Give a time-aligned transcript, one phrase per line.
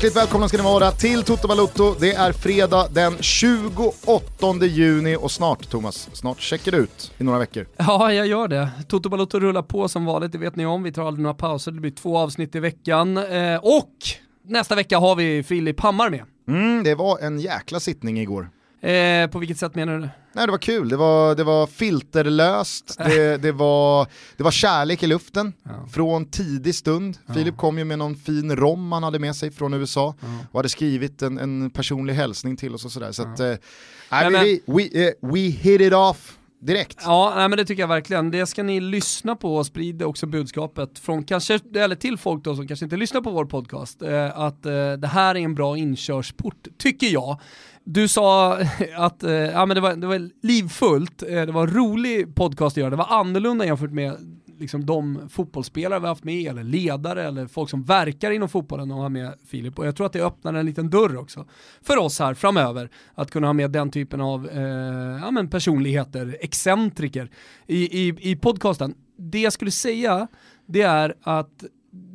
[0.00, 1.94] Hjärtligt välkomna ska ni vara till Toto Balotto.
[2.00, 7.38] Det är fredag den 28 juni och snart, Thomas, snart checkar du ut i några
[7.38, 7.66] veckor.
[7.76, 8.70] Ja, jag gör det.
[8.88, 10.82] Toto Balotto rullar på som vanligt, det vet ni om.
[10.82, 13.16] Vi tar aldrig några pauser, det blir två avsnitt i veckan.
[13.16, 13.92] Eh, och
[14.44, 16.24] nästa vecka har vi Filip Hammar med.
[16.48, 18.50] Mm, det var en jäkla sittning igår.
[18.82, 20.08] Eh, på vilket sätt menar du?
[20.32, 24.06] Nej, det var kul, det var, det var filterlöst, det, det, var,
[24.36, 25.70] det var kärlek i luften ja.
[25.92, 27.18] från tidig stund.
[27.26, 27.34] Ja.
[27.34, 30.26] Filip kom ju med någon fin rom han hade med sig från USA ja.
[30.50, 33.12] och hade skrivit en, en personlig hälsning till oss och sådär.
[33.12, 33.54] Så att, eh,
[34.10, 37.02] men, we, we, uh, we hit it off direkt.
[37.04, 38.30] Ja, nej, men det tycker jag verkligen.
[38.30, 42.56] Det ska ni lyssna på och sprida också budskapet från kanske, eller till folk då
[42.56, 45.76] som kanske inte lyssnar på vår podcast, eh, att eh, det här är en bra
[45.76, 47.40] inkörsport, tycker jag.
[47.84, 48.58] Du sa
[48.96, 52.74] att eh, ja, men det, var, det var livfullt, eh, det var en rolig podcast
[52.74, 54.16] att göra, det var annorlunda jämfört med
[54.60, 58.96] liksom, de fotbollsspelare vi haft med, eller ledare, eller folk som verkar inom fotbollen och
[58.96, 59.78] ha med Filip.
[59.78, 61.46] Och jag tror att det öppnar en liten dörr också
[61.82, 66.36] för oss här framöver, att kunna ha med den typen av eh, ja, men personligheter,
[66.40, 67.30] excentriker
[67.66, 68.94] i, i, i podcasten.
[69.16, 70.26] Det jag skulle säga,
[70.66, 71.64] det är att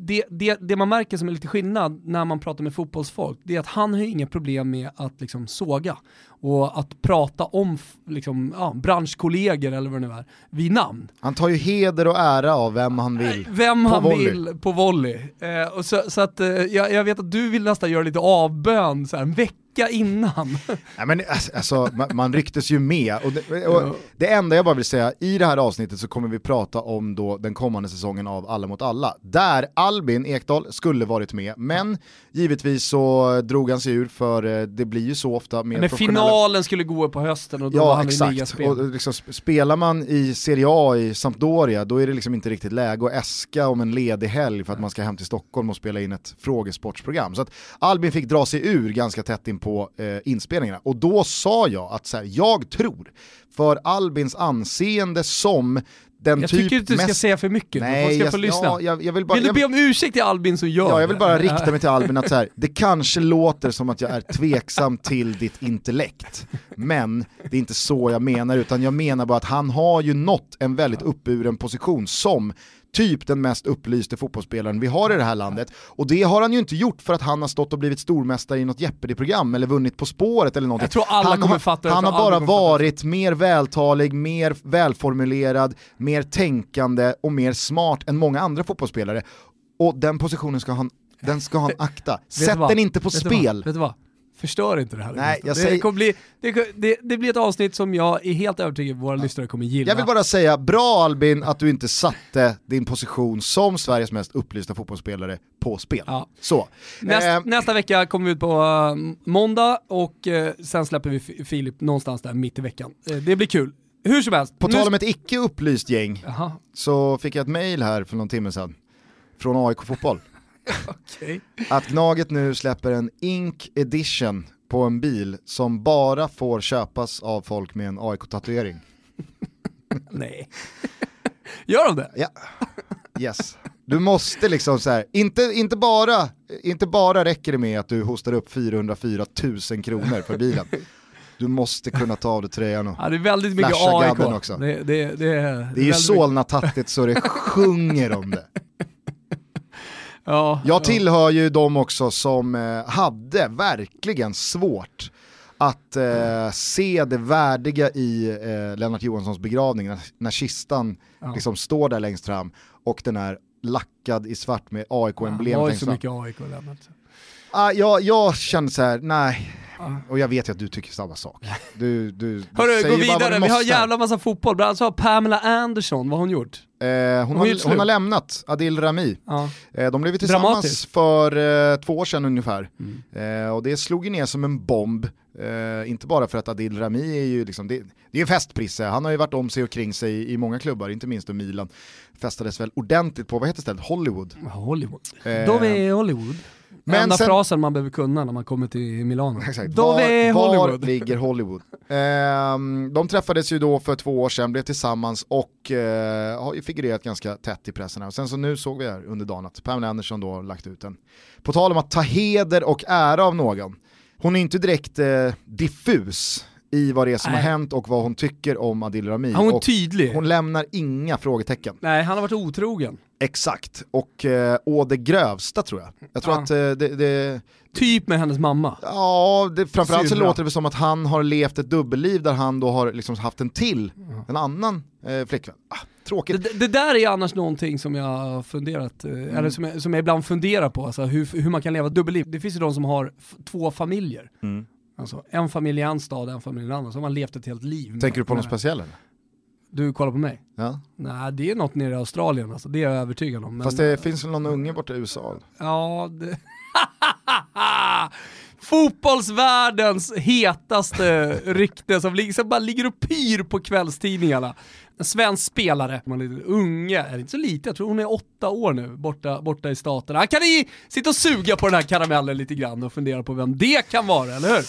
[0.05, 3.55] det, det, det, man märker som är lite skillnad när man pratar med fotbollsfolk, det
[3.55, 5.97] är att han har inga problem med att liksom såga
[6.41, 11.11] och att prata om liksom, ja, branschkollegor eller vad det nu är, vid namn.
[11.19, 13.47] Han tar ju heder och ära av vem han vill.
[13.49, 14.29] Vem han volley.
[14.29, 15.19] vill på volley.
[15.39, 18.19] Eh, och så, så att, eh, jag, jag, vet att du vill nästan göra lite
[18.19, 20.57] avbön så här, en vecka vecka innan.
[20.97, 21.21] Nej, men,
[21.53, 23.17] alltså, man, man rycktes ju med.
[23.23, 26.27] Och det, och det, enda jag bara vill säga, i det här avsnittet så kommer
[26.27, 29.15] vi prata om då den kommande säsongen av Alla mot alla.
[29.21, 31.97] Där Albin Ekdal skulle varit med, men
[32.31, 35.89] givetvis så drog han sig ur för eh, det blir ju så ofta med Men
[35.89, 38.31] finalen skulle gå på hösten och då ja, var han exakt.
[38.31, 38.67] i ligaspel.
[38.67, 42.71] Och liksom, spelar man i Serie A i Sampdoria, då är det liksom inte riktigt
[42.71, 45.75] läge att äska om en ledig helg för att man ska hem till Stockholm och
[45.75, 47.35] spela in ett frågesportsprogram.
[47.35, 50.79] Så att Albin fick dra sig ur ganska tätt in på eh, inspelningarna.
[50.83, 53.11] Och då sa jag att så här, jag tror,
[53.55, 55.81] för Albins anseende som
[56.19, 58.37] den jag typ tycker inte du ska säga för mycket, Nej, folk ska jag, få
[58.37, 58.63] lyssna.
[58.63, 61.01] Ja, jag, jag vill, bara, vill du be om ursäkt till Albin så gör Ja,
[61.01, 64.01] jag vill bara rikta mig till Albin att så här, det kanske låter som att
[64.01, 68.93] jag är tveksam till ditt intellekt, men det är inte så jag menar, utan jag
[68.93, 72.53] menar bara att han har ju nått en väldigt uppburen position som
[72.95, 75.72] typ den mest upplyste fotbollsspelaren vi har i det här landet.
[75.78, 78.59] Och det har han ju inte gjort för att han har stått och blivit stormästare
[78.59, 80.81] i något Jeopardy-program eller vunnit På spåret eller något.
[80.81, 86.23] Jag tror alla han kommer fatta Han har bara varit mer vältalig, mer välformulerad, mer
[86.23, 89.22] tänkande och mer smart än många andra fotbollsspelare.
[89.79, 90.89] Och den positionen ska han
[91.22, 92.19] den ska han akta.
[92.29, 93.63] Sätt den inte på spel.
[93.63, 93.94] Vet du vad?
[94.38, 95.13] Förstör inte det här.
[95.13, 95.91] Nej, det, säger...
[95.91, 99.23] bli, det, det, det, blir ett avsnitt som jag är helt övertygad våra ja.
[99.23, 99.91] lyssnare kommer gilla.
[99.91, 104.35] Jag vill bara säga, bra Albin att du inte satte din position som Sveriges mest
[104.35, 106.03] upplysta fotbollsspelare på spel.
[106.07, 106.28] Ja.
[106.41, 106.68] Så.
[107.01, 107.41] Näst, eh.
[107.45, 112.22] Nästa vecka kommer vi ut på uh, måndag och uh, sen släpper vi Filip någonstans
[112.22, 112.91] där mitt i veckan.
[113.12, 113.72] Uh, det blir kul.
[114.03, 114.59] Hur som helst.
[114.59, 114.74] På nu...
[114.74, 116.59] tal om ett icke upplyst gäng Aha.
[116.74, 118.75] så fick jag ett mail här för någon timme sedan
[119.40, 120.19] från AIK Fotboll.
[120.87, 121.39] okay.
[121.69, 127.41] Att Gnaget nu släpper en Ink edition på en bil som bara får köpas av
[127.41, 128.79] folk med en AIK-tatuering.
[130.09, 130.49] Nej.
[131.65, 132.11] Gör de det?
[132.15, 132.27] Ja.
[133.19, 133.57] Yes.
[133.85, 136.29] Du måste liksom så här, inte, inte, bara,
[136.63, 140.65] inte bara räcker det med att du hostar upp 404 000 kronor för bilen.
[141.37, 144.19] Du måste kunna ta av dig tröjan och ja, det är väldigt mycket AIK.
[144.19, 144.57] också.
[144.57, 148.45] Det, det, det, är, det är ju Solna-tattigt så det sjunger om det.
[150.25, 155.12] Ja, jag tillhör ju de också som eh, hade verkligen svårt
[155.58, 161.33] att eh, se det värdiga i eh, Lennart Johanssons begravning när, när kistan ja.
[161.33, 162.51] liksom står där längst fram
[162.86, 165.88] och den är lackad i svart med AIK-emblem ja, längst fram.
[165.88, 166.80] så mycket AIK Lennart.
[167.51, 169.51] Ah, jag, jag kände så här, nej,
[170.10, 171.45] och jag vet ju att du tycker samma sak.
[171.74, 174.56] Du, du, du Hörru, gå vidare, vi har jävla massa fotboll.
[174.56, 176.60] Bland annat så har Pamela Anderson, vad har hon gjort?
[176.81, 179.18] Eh, hon, hon, har, hon, har, lämnat Adil Rami.
[179.25, 179.50] Ja.
[179.74, 182.69] Eh, de blev ju tillsammans för eh, två år sedan ungefär.
[182.80, 183.45] Mm.
[183.45, 185.07] Eh, och det slog ju ner som en bomb.
[185.39, 187.80] Eh, inte bara för att Adil Rami är ju liksom, det,
[188.12, 190.60] det är ju festprisse, han har ju varit om sig och kring sig i många
[190.60, 191.69] klubbar, inte minst i Milan.
[192.21, 194.33] Festades väl ordentligt på, vad heter stället, Hollywood?
[194.51, 195.01] Hollywood.
[195.24, 196.36] Eh, Dove Hollywood.
[196.87, 199.39] Men Enda sen, frasen man behöver kunna när man kommer till Milano.
[199.41, 199.73] Exakt.
[199.73, 201.61] Var, var ligger Hollywood?
[201.87, 207.03] Eh, de träffades ju då för två år sedan, blev tillsammans och eh, har figurerat
[207.03, 208.01] ganska tätt i pressen.
[208.01, 208.07] Här.
[208.07, 210.83] Och sen så nu såg vi här under dagen att Pamela Anderson då lagt ut
[210.83, 210.97] en.
[211.43, 213.75] På tal om att ta heder och ära av någon.
[214.17, 217.41] Hon är inte direkt eh, diffus i vad det är som Nej.
[217.41, 219.33] har hänt och vad hon tycker om Adil Rami.
[219.33, 220.13] Var och tydlig.
[220.13, 221.77] hon lämnar inga frågetecken.
[221.79, 222.97] Nej, han har varit otrogen.
[223.19, 225.94] Exakt, och eh, å det grövsta tror jag.
[226.13, 226.41] Jag tror Ja.
[226.44, 227.41] att eh, det, det,
[227.73, 228.77] Typ med hennes mamma.
[228.81, 230.27] ja, det, framförallt så Syrra.
[230.27, 233.41] låter det som att han har levt ett dubbelliv där han då har liksom haft
[233.41, 233.91] en till,
[234.27, 235.56] en annan eh, flickvän.
[235.69, 235.77] Ah,
[236.07, 236.44] tråkigt.
[236.44, 239.35] det- det där är annars någonting som jag funderat, eh, Mm.
[239.38, 241.95] eller som jag, som jag ibland funderar på, alltså hur, hur man kan leva ett
[241.95, 242.25] dubbelliv.
[242.31, 243.13] Det finns ju de som har
[243.45, 244.29] två familjer.
[244.44, 244.65] Mm.
[244.97, 246.91] Alltså en familj i en stad, en familj i en annan.
[246.91, 248.00] Så har man levt ett helt liv.
[248.00, 248.83] Tänker du på något speciellt?
[249.75, 250.42] Du kollar på mig?
[250.56, 250.80] Ja.
[250.95, 253.57] Nej, det är något nere i Australien alltså, det är jag övertygad om.
[253.57, 255.36] Men, Fast det finns väl någon unge borta i USA?
[255.57, 256.38] Ja, det...
[258.66, 264.56] Fotbollsvärldens hetaste rykte som liksom bara ligger och pyr på kvällstidningarna.
[265.00, 268.12] En svensk spelare, man är lite unge, är inte så lite, jag tror hon är
[268.13, 270.19] åtta år nu, borta, borta i staterna.
[270.19, 273.33] Han kan ni sitta och suga på den här karamellen lite grann och fundera på
[273.33, 274.66] vem det kan vara, eller hur?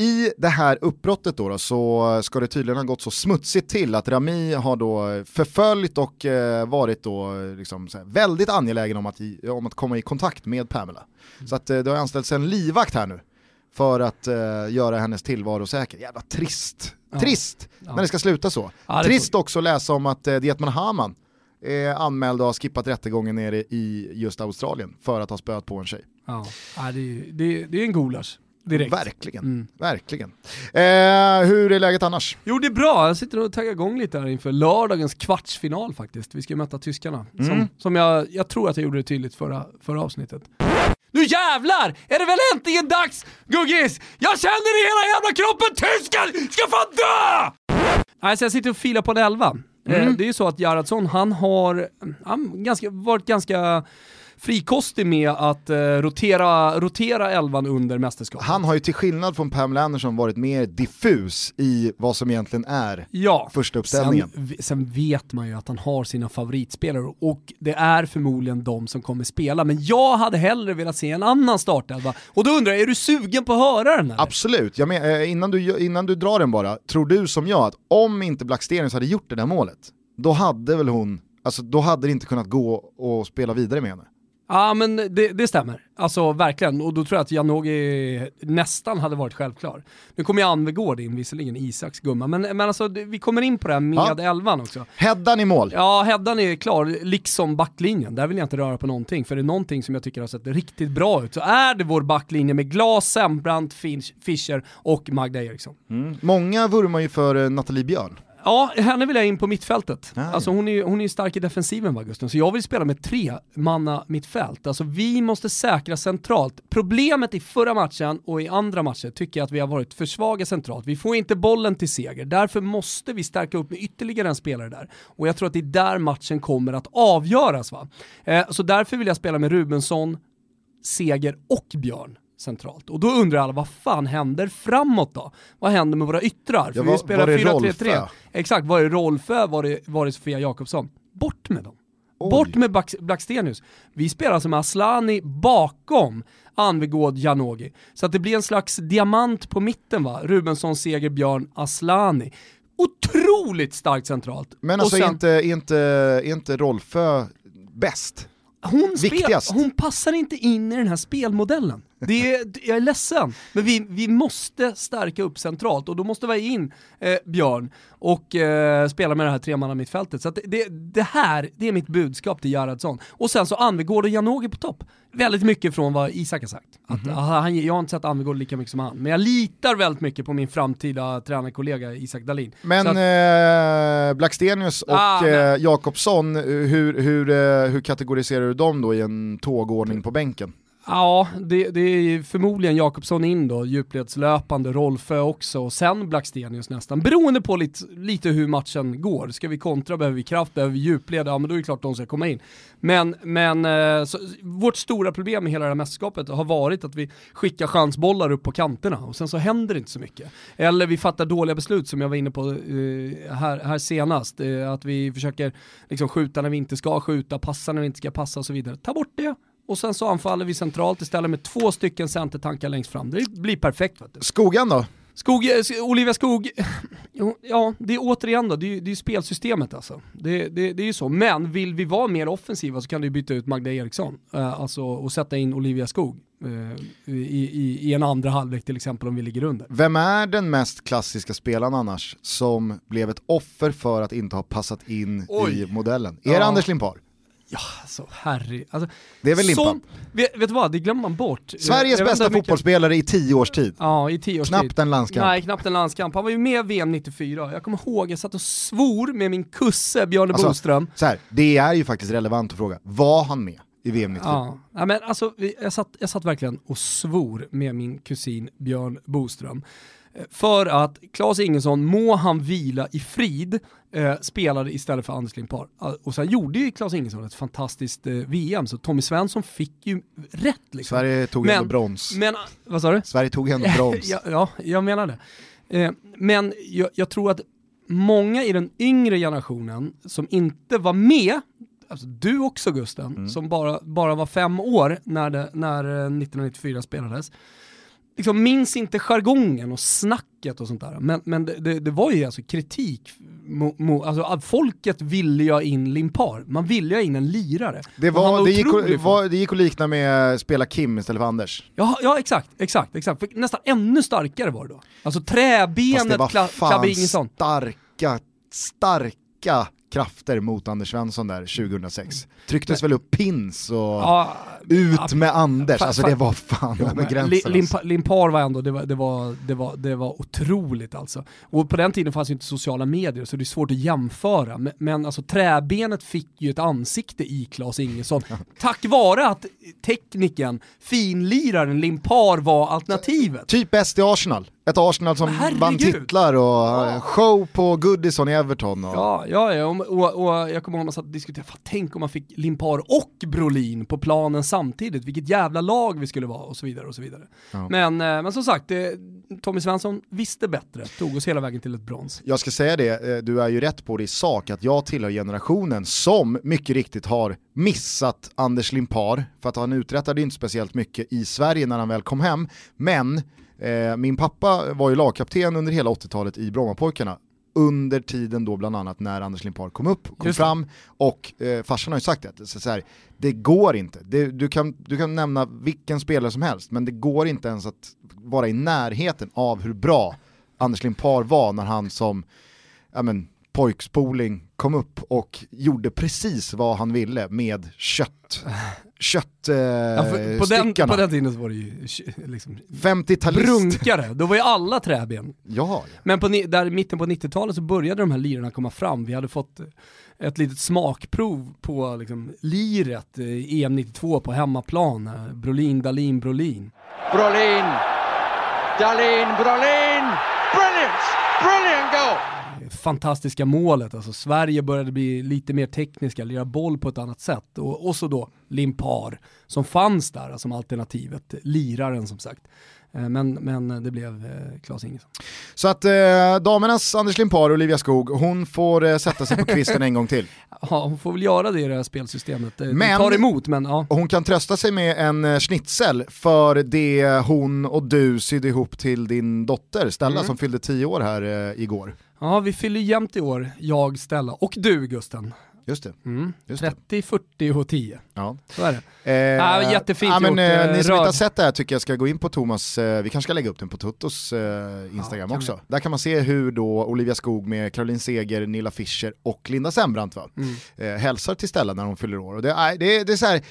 [0.00, 3.94] I det här uppbrottet då, då så ska det tydligen ha gått så smutsigt till
[3.94, 9.48] att Rami har då förföljt och eh, varit då liksom väldigt angelägen om att, i,
[9.48, 11.02] om att komma i kontakt med Pamela.
[11.46, 13.20] Så att eh, det har anställts en livvakt här nu
[13.74, 14.34] för att eh,
[14.70, 15.98] göra hennes tillvaro säker.
[15.98, 16.94] Jävla trist.
[17.12, 17.20] Ja.
[17.20, 17.94] Trist Ja.
[17.94, 18.70] när det ska sluta så.
[18.86, 21.14] Ja, Trist också att läsa om att eh, Dietman Haman
[21.62, 25.76] är anmäld och har skippat rättegången nere i just Australien för att ha spöat på
[25.78, 26.04] en tjej.
[26.26, 28.38] Ja, ja det, är, det, är- det är en gulasch.
[28.70, 28.92] Direkt.
[28.92, 29.66] Verkligen, Mm.
[29.78, 30.32] verkligen.
[30.72, 32.36] Eh, hur är läget annars?
[32.44, 36.34] Jo det är bra, jag sitter och taggar igång lite här inför lördagens kvartsfinal faktiskt.
[36.34, 37.26] Vi ska möta tyskarna.
[37.34, 37.46] Mm.
[37.46, 40.42] Som, som jag, jag tror att jag gjorde det tydligt förra, förra avsnittet.
[41.12, 44.00] Nu jävlar är det väl äntligen dags Guggis!
[44.18, 47.50] Jag känner i hela jävla kroppen, tysken ska fan dö!
[48.22, 49.56] Alltså jag sitter och filar på en elva.
[49.88, 50.08] Mm.
[50.08, 51.88] Eh, det är ju så att Gerhardsson, han har
[52.24, 53.84] han ganska, varit ganska
[54.40, 58.46] frikostig med att eh, rotera, rotera elvan under mästerskapet.
[58.46, 62.64] Han har ju till skillnad från Pamela Anderson varit mer diffus i vad som egentligen
[62.64, 64.30] är Ja, första uppställningen.
[64.34, 68.86] Sen, sen vet man ju att han har sina favoritspelare och det är förmodligen de
[68.86, 69.64] som kommer spela.
[69.64, 72.14] Men jag hade hellre velat se en annan startelva.
[72.28, 74.22] Och då undrar jag, är du sugen på att höra den här?
[74.22, 77.60] Absolut, jag men, eh, innan, du, innan du drar den bara, tror du som jag
[77.60, 79.78] att om inte Blackstenius hade gjort det där målet,
[80.18, 83.90] då hade väl hon, alltså då hade det inte kunnat gå och spela vidare med
[83.90, 84.04] henne.
[84.52, 85.82] Ja men det, det stämmer.
[85.96, 86.80] Alltså verkligen.
[86.80, 89.82] Och då tror jag att Janogy nästan hade varit självklar.
[90.14, 93.68] Nu kommer ju Anvegård in, visserligen Isaks gumma, men, men alltså vi kommer in på
[93.68, 94.30] det här med Ja.
[94.30, 94.86] elvan också.
[94.96, 95.70] Heddan i mål.
[95.74, 98.14] Ja, Heddan är klar, liksom backlinjen.
[98.14, 100.28] Där vill jag inte röra på någonting, för det är någonting som jag tycker har
[100.28, 101.34] sett riktigt bra ut.
[101.34, 105.74] Så är det vår backlinje med Glas, Sembrant, Finch, Fischer och Magda Eriksson.
[105.90, 106.16] Mm.
[106.20, 108.18] Många vurmar ju för eh, Nathalie Björn.
[108.44, 110.12] Ja, henne vill jag in på mittfältet.
[110.16, 112.62] Ah, alltså hon är ju hon är stark i defensiven va Gusten, så jag vill
[112.62, 114.66] spela med tre manna mittfält.
[114.66, 116.60] Alltså vi måste säkra centralt.
[116.70, 120.06] Problemet i förra matchen och i andra matcher tycker jag att vi har varit för
[120.06, 120.86] svaga centralt.
[120.86, 124.68] Vi får inte bollen till seger, därför måste vi stärka upp med ytterligare en spelare
[124.68, 124.90] där.
[125.16, 127.88] Och jag tror att det är där matchen kommer att avgöras va.
[128.24, 130.18] Eh, så därför vill jag spela med Rubensson,
[130.84, 132.90] Seger och Björn centralt.
[132.90, 135.32] Och då undrar alla, vad fan händer framåt då?
[135.58, 136.72] Vad händer med våra yttrar?
[136.72, 137.52] För Ja, vi spelar var det 4-3-3.
[137.52, 138.06] Rolfö?
[138.32, 140.88] Exakt, var är Rolfö, var är, var är Sofia Jakobsson?
[141.12, 141.74] Bort med dem.
[142.18, 142.30] Oj.
[142.30, 143.62] Bort med Black- Blackstenius.
[143.94, 146.22] Vi spelar alltså med Aslani bakom
[146.54, 147.70] Anvegård Janogy.
[147.94, 150.20] Så att det blir en slags diamant på mitten va?
[150.22, 152.32] Rubensson, Seger, Björn, Aslani.
[152.78, 154.48] Otroligt starkt centralt.
[154.60, 157.26] Men Och alltså sen- är, inte, inte, inte Rolfö
[157.72, 158.28] bäst?
[158.62, 161.82] hon, spel, hon passar inte in i den här spelmodellen.
[162.06, 166.26] Det är, jag är ledsen, men vi, vi måste stärka upp centralt och då måste
[166.26, 170.22] vi in eh, Björn och eh, spela med det här tremanna mittfältet.
[170.22, 172.98] Så det, det, det här, det är mitt budskap till Gerhardsson.
[173.10, 174.84] Och sen så Anvegård och Janogy på topp.
[175.12, 176.68] Väldigt mycket från vad Isak har sagt.
[176.86, 177.14] Att, Mhm.
[177.18, 180.00] ah, han, jag har inte sett Anvegård lika mycket som han, men jag litar väldigt
[180.00, 182.52] mycket på min framtida tränarkollega Isak Dahlin.
[182.62, 182.96] Men att-
[184.12, 185.56] eh, Blackstenius och Ah, eh.
[185.62, 190.52] Jakobsson, hur, hur, eh, hur kategoriserar du dem då i en tågordning på bänken?
[190.86, 197.00] Ja, det, det är förmodligen Jakobsson in då, djupledslöpande, Rolfö också, och sen Blackstenius nästan.
[197.00, 199.28] Beroende på lite, lite hur matchen går.
[199.28, 201.82] Ska vi kontra, behöver vi kraft, behöver vi djupled, ja men då är det klart
[201.82, 202.38] de ska komma in.
[202.80, 206.94] Men, men eh, så, vårt stora problem med hela det här mästerskapet har varit att
[206.94, 210.32] vi skickar chansbollar upp på kanterna och sen så händer det inte så mycket.
[210.56, 214.40] Eller vi fattar dåliga beslut som jag var inne på eh, här, här senast.
[214.40, 215.52] Eh, att vi försöker
[215.88, 218.52] liksom skjuta när vi inte ska skjuta, passa när vi inte ska passa och så
[218.52, 218.76] vidare.
[218.76, 219.34] Ta bort det
[219.70, 223.10] och sen så anfaller vi centralt istället med två stycken centertankar längst fram.
[223.10, 224.00] Det blir perfekt.
[224.00, 224.20] Vet du.
[224.20, 224.84] Skogan då?
[225.14, 226.50] Skog, eh, Olivia Skog,
[227.42, 230.00] ja det är återigen då, det är det är spelsystemet alltså.
[230.12, 233.10] Det, det, det är ju så, men vill vi vara mer offensiva så kan du
[233.10, 236.16] byta ut Magda Eriksson eh, alltså, och sätta in Olivia Skog.
[237.04, 239.66] i, i, i, en andra halvlek till exempel om vi ligger under.
[239.70, 244.42] Vem är den mest klassiska spelaren annars som blev ett offer för att inte ha
[244.42, 245.62] passat in Oj.
[245.62, 246.18] i modellen?
[246.22, 246.38] Är ja.
[246.38, 246.94] det Anders Limpar?
[247.52, 248.64] Ja, alltså herre.
[248.70, 248.90] Alltså,
[249.22, 249.64] det är väl Limpan?
[249.64, 249.80] Som,
[250.12, 251.54] vet, vet, du vad, det glömmer man bort.
[251.58, 253.74] Sveriges jag, bästa fotbollsspelare i tio års tid.
[253.78, 254.78] Ja, i tio års knappt tid.
[254.78, 255.26] en landskamp.
[255.26, 256.14] Nej, knappt en landskamp.
[256.14, 257.52] Han var ju med VM 94.
[257.52, 260.86] Jag kommer ihåg, jag satt och svor med min kusse Björn alltså, Boström.
[260.94, 263.60] Så här, det är ju faktiskt relevant att fråga, var han med?
[263.82, 264.32] i VM 94.
[264.32, 264.58] Ja.
[264.74, 269.64] ja, men alltså, jag, satt, jag satt verkligen och svor med min kusin Björn Boström.
[270.14, 273.58] Eh, för att Claes Ingesson, må han vila i frid,
[273.92, 275.68] eh, spelade istället för Anders Limpar.
[275.78, 279.86] Ah, och sen gjorde ju Claes Ingesson ett fantastiskt eh, VM, så Tommy Svensson fick
[279.86, 280.60] ju rätt.
[280.70, 280.96] Liksom.
[280.96, 282.14] Sverige tog men, ändå brons.
[282.16, 283.00] Men, vad sa du?
[283.04, 284.08] Sverige tog ändå brons.
[284.10, 285.18] ja, ja, jag menar det.
[285.78, 287.40] Eh, men jag, jag tror att
[287.88, 291.40] många i den yngre generationen som inte var med
[291.90, 293.28] alltså du också Gusten, mm.
[293.28, 297.32] som bara, bara var fem år när, det, när 1994 eh, spelades,
[298.20, 300.96] liksom minns inte jargongen och snacket och sånt där.
[301.00, 303.12] Men, men det, det, det var ju alltså kritik.
[303.46, 307.30] Mo, mo, alltså, folket ville ju ha in Limpar, man ville ju ha in en
[307.30, 307.82] lirare.
[307.96, 308.66] Det, var, det, gick,
[309.02, 311.70] var, det gick att likna med spela Kim istället för Anders.
[311.74, 313.20] Ja, ja exakt, exakt, exakt.
[313.20, 314.80] För nästan ännu starkare var det då.
[315.02, 317.28] Alltså träbenet Klabbe Ingesson.
[317.34, 318.18] starka,
[318.52, 322.26] starka krafter mot Anders Svensson där 2006.
[322.46, 324.36] Trycktes väl upp pins och ja,
[324.68, 327.52] ut med Anders, alltså det var fan jo, med gränsen.
[327.52, 327.88] Limpa, alltså.
[327.88, 331.24] Limpar var ändå, det var, det, var, det, var, det var otroligt alltså.
[331.42, 334.58] Och på den tiden fanns ju inte sociala medier så det är svårt att jämföra.
[334.58, 338.22] Men, men alltså träbenet fick ju ett ansikte i Klas Ingesson.
[338.58, 339.46] Tack vare att
[339.86, 343.46] tekniken, finliraren Limpar var alternativet.
[343.46, 344.50] Typ bäst i Arsenal.
[344.70, 347.00] Ett Arsenal som vann titlar och ja.
[347.00, 348.84] show på Goodison i Everton.
[348.84, 348.94] Och...
[348.94, 349.66] Ja, ja, ja.
[349.66, 352.24] Och, och, och jag kommer ihåg att man satt och diskuterade, tänk om man fick
[352.36, 356.86] Limpar och Brolin på planen samtidigt, vilket jävla lag vi skulle vara och så vidare
[356.86, 357.22] och så vidare.
[357.50, 357.68] Ja.
[357.68, 358.98] Men, eh, men som sagt, det,
[359.42, 362.22] Tommy Svensson visste bättre, tog oss hela vägen till ett brons.
[362.24, 364.86] Jag ska säga det, eh, du är ju rätt på det i sak, att jag
[364.86, 370.74] tillhör generationen som mycket riktigt har missat Anders Limpar, för att han uträttade inte speciellt
[370.74, 373.22] mycket i Sverige när han väl kom hem, men
[373.60, 377.18] Eh, min pappa var ju lagkapten under hela 80-talet i Brommapojkarna
[377.54, 381.92] under tiden då bland annat när Anders Limpar kom upp, kom fram och eh, farsan
[381.92, 382.84] har ju sagt det, så, så här,
[383.16, 383.98] det går inte.
[384.02, 387.66] Det, du, kan, du kan nämna vilken spelare som helst men det går inte ens
[387.66, 390.14] att vara i närheten av hur bra
[390.58, 392.24] Anders Limpar var när han som
[392.92, 393.28] ja, men,
[393.60, 398.44] pojkspoling kom upp och gjorde precis vad han ville med kött.
[399.00, 400.02] Kött eh, ja,
[400.38, 401.72] på, den, på den tiden var det ju
[402.26, 403.46] liksom 50-talist.
[403.46, 405.34] brunkare, då var ju alla träben.
[405.42, 405.84] Ja.
[406.02, 409.14] Men på, där i mitten på 90-talet så började de här lirarna komma fram, vi
[409.14, 409.60] hade fått
[410.18, 416.70] ett litet smakprov på liksom, liret i EM 92 på hemmaplan, Brolin, Dalin, Brolin.
[417.12, 417.64] Brolin,
[418.78, 420.04] Dalin, Brolin,
[420.54, 421.02] brilliant,
[421.42, 422.40] brilliant goal!
[422.70, 423.94] fantastiska målet.
[423.94, 427.58] Alltså Sverige började bli lite mer tekniska, lira boll på ett annat sätt.
[427.58, 432.42] Och, och så då Limpar som fanns där alltså som alternativet, liraren som sagt.
[432.94, 435.10] Eh, men, men det blev eh, Klas Ingesson.
[435.54, 435.90] Så att eh,
[436.42, 440.06] damernas Anders Limpar och Olivia Skog, hon får eh, sätta sig på kvisten en gång
[440.06, 440.26] till.
[440.70, 442.60] Ja, hon får väl göra det i det här spelsystemet.
[442.60, 443.86] Eh, men, tar emot, men ja.
[443.88, 449.08] Hon kan trösta sig med en schnitzel för det hon och du sydde ihop till
[449.08, 450.26] din dotter Stella mm.
[450.26, 451.94] som fyllde tio år här eh, igår.
[452.20, 455.34] Ja, vi fyller jämnt i år, jag, Stella och du Gusten.
[455.70, 455.92] Just det.
[456.04, 456.32] Mm.
[456.46, 458.00] Just 30, 40 och 10.
[458.14, 458.36] Ja.
[458.48, 459.10] Så är det.
[459.10, 460.66] Eh, ja, jättefint ja, men, gjort.
[460.66, 462.78] Eh, ni som inte har sett det här tycker jag ska gå in på Thomas,
[462.78, 465.52] eh, vi kanske ska lägga upp den på Tuttos eh, Instagram ja, också.
[465.54, 465.60] Vi?
[465.66, 469.70] Där kan man se hur då Olivia Skog med Caroline Seger, Nilla Fischer och Linda
[469.70, 470.28] Sembrant va?
[470.36, 470.54] Mm.
[470.76, 472.34] Eh, hälsar till Stella när hon fyller år.
[472.34, 473.42] Och det, det, det är så här,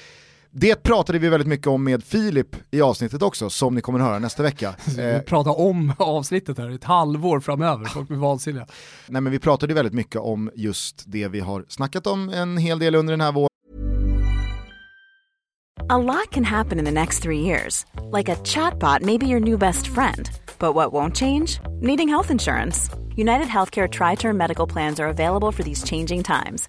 [0.52, 4.06] det pratade vi väldigt mycket om med Filip i avsnittet också, som ni kommer att
[4.06, 4.74] höra nästa vecka.
[4.96, 8.66] Vi eh, pratar om avsnittet här ett halvår framöver, folk blir vansinniga.
[9.06, 12.78] Nej men vi pratade väldigt mycket om just det vi har snackat om en hel
[12.78, 13.50] del under den här våren.
[15.88, 17.84] A lot can happen in the next three years.
[18.12, 20.30] Like a chatbot may be your new best friend.
[20.58, 21.60] But what won't change?
[21.80, 22.90] Needing health insurance.
[23.16, 26.68] United Healthcare Tri-Term Medical Plans are available for these changing times.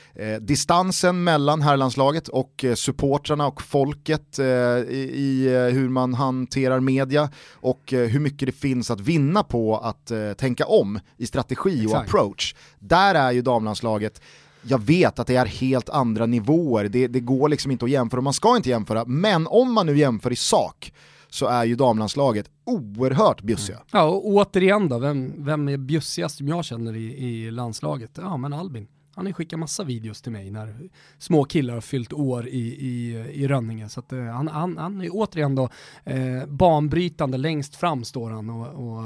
[0.15, 6.13] eh, distansen mellan herrlandslaget och eh, supportrarna och folket eh, i, i eh, hur man
[6.13, 11.25] hanterar media och eh, hur mycket det finns att vinna på att tänka om i
[11.25, 12.09] strategi och Exakt.
[12.09, 12.55] approach.
[12.79, 14.21] Där är ju damlandslaget
[14.63, 18.19] jag vet att det är helt andra nivåer, det, det går liksom inte att jämföra,
[18.19, 20.93] och man ska inte jämföra, men om man nu jämför i sak
[21.29, 23.79] så är ju damlandslaget oerhört bjussiga.
[23.91, 28.11] Ja, och återigen då, vem, vem är bjussigast som jag känner i, i landslaget?
[28.15, 28.87] Ja, men Albin.
[29.15, 33.11] Han har skickat massa videos till mig när små killar har fyllt år i, i,
[33.33, 33.89] i Rönninge.
[33.89, 35.69] Så att, eh, han, han, han är återigen då
[36.03, 39.03] eh, banbrytande, längst fram står han och, och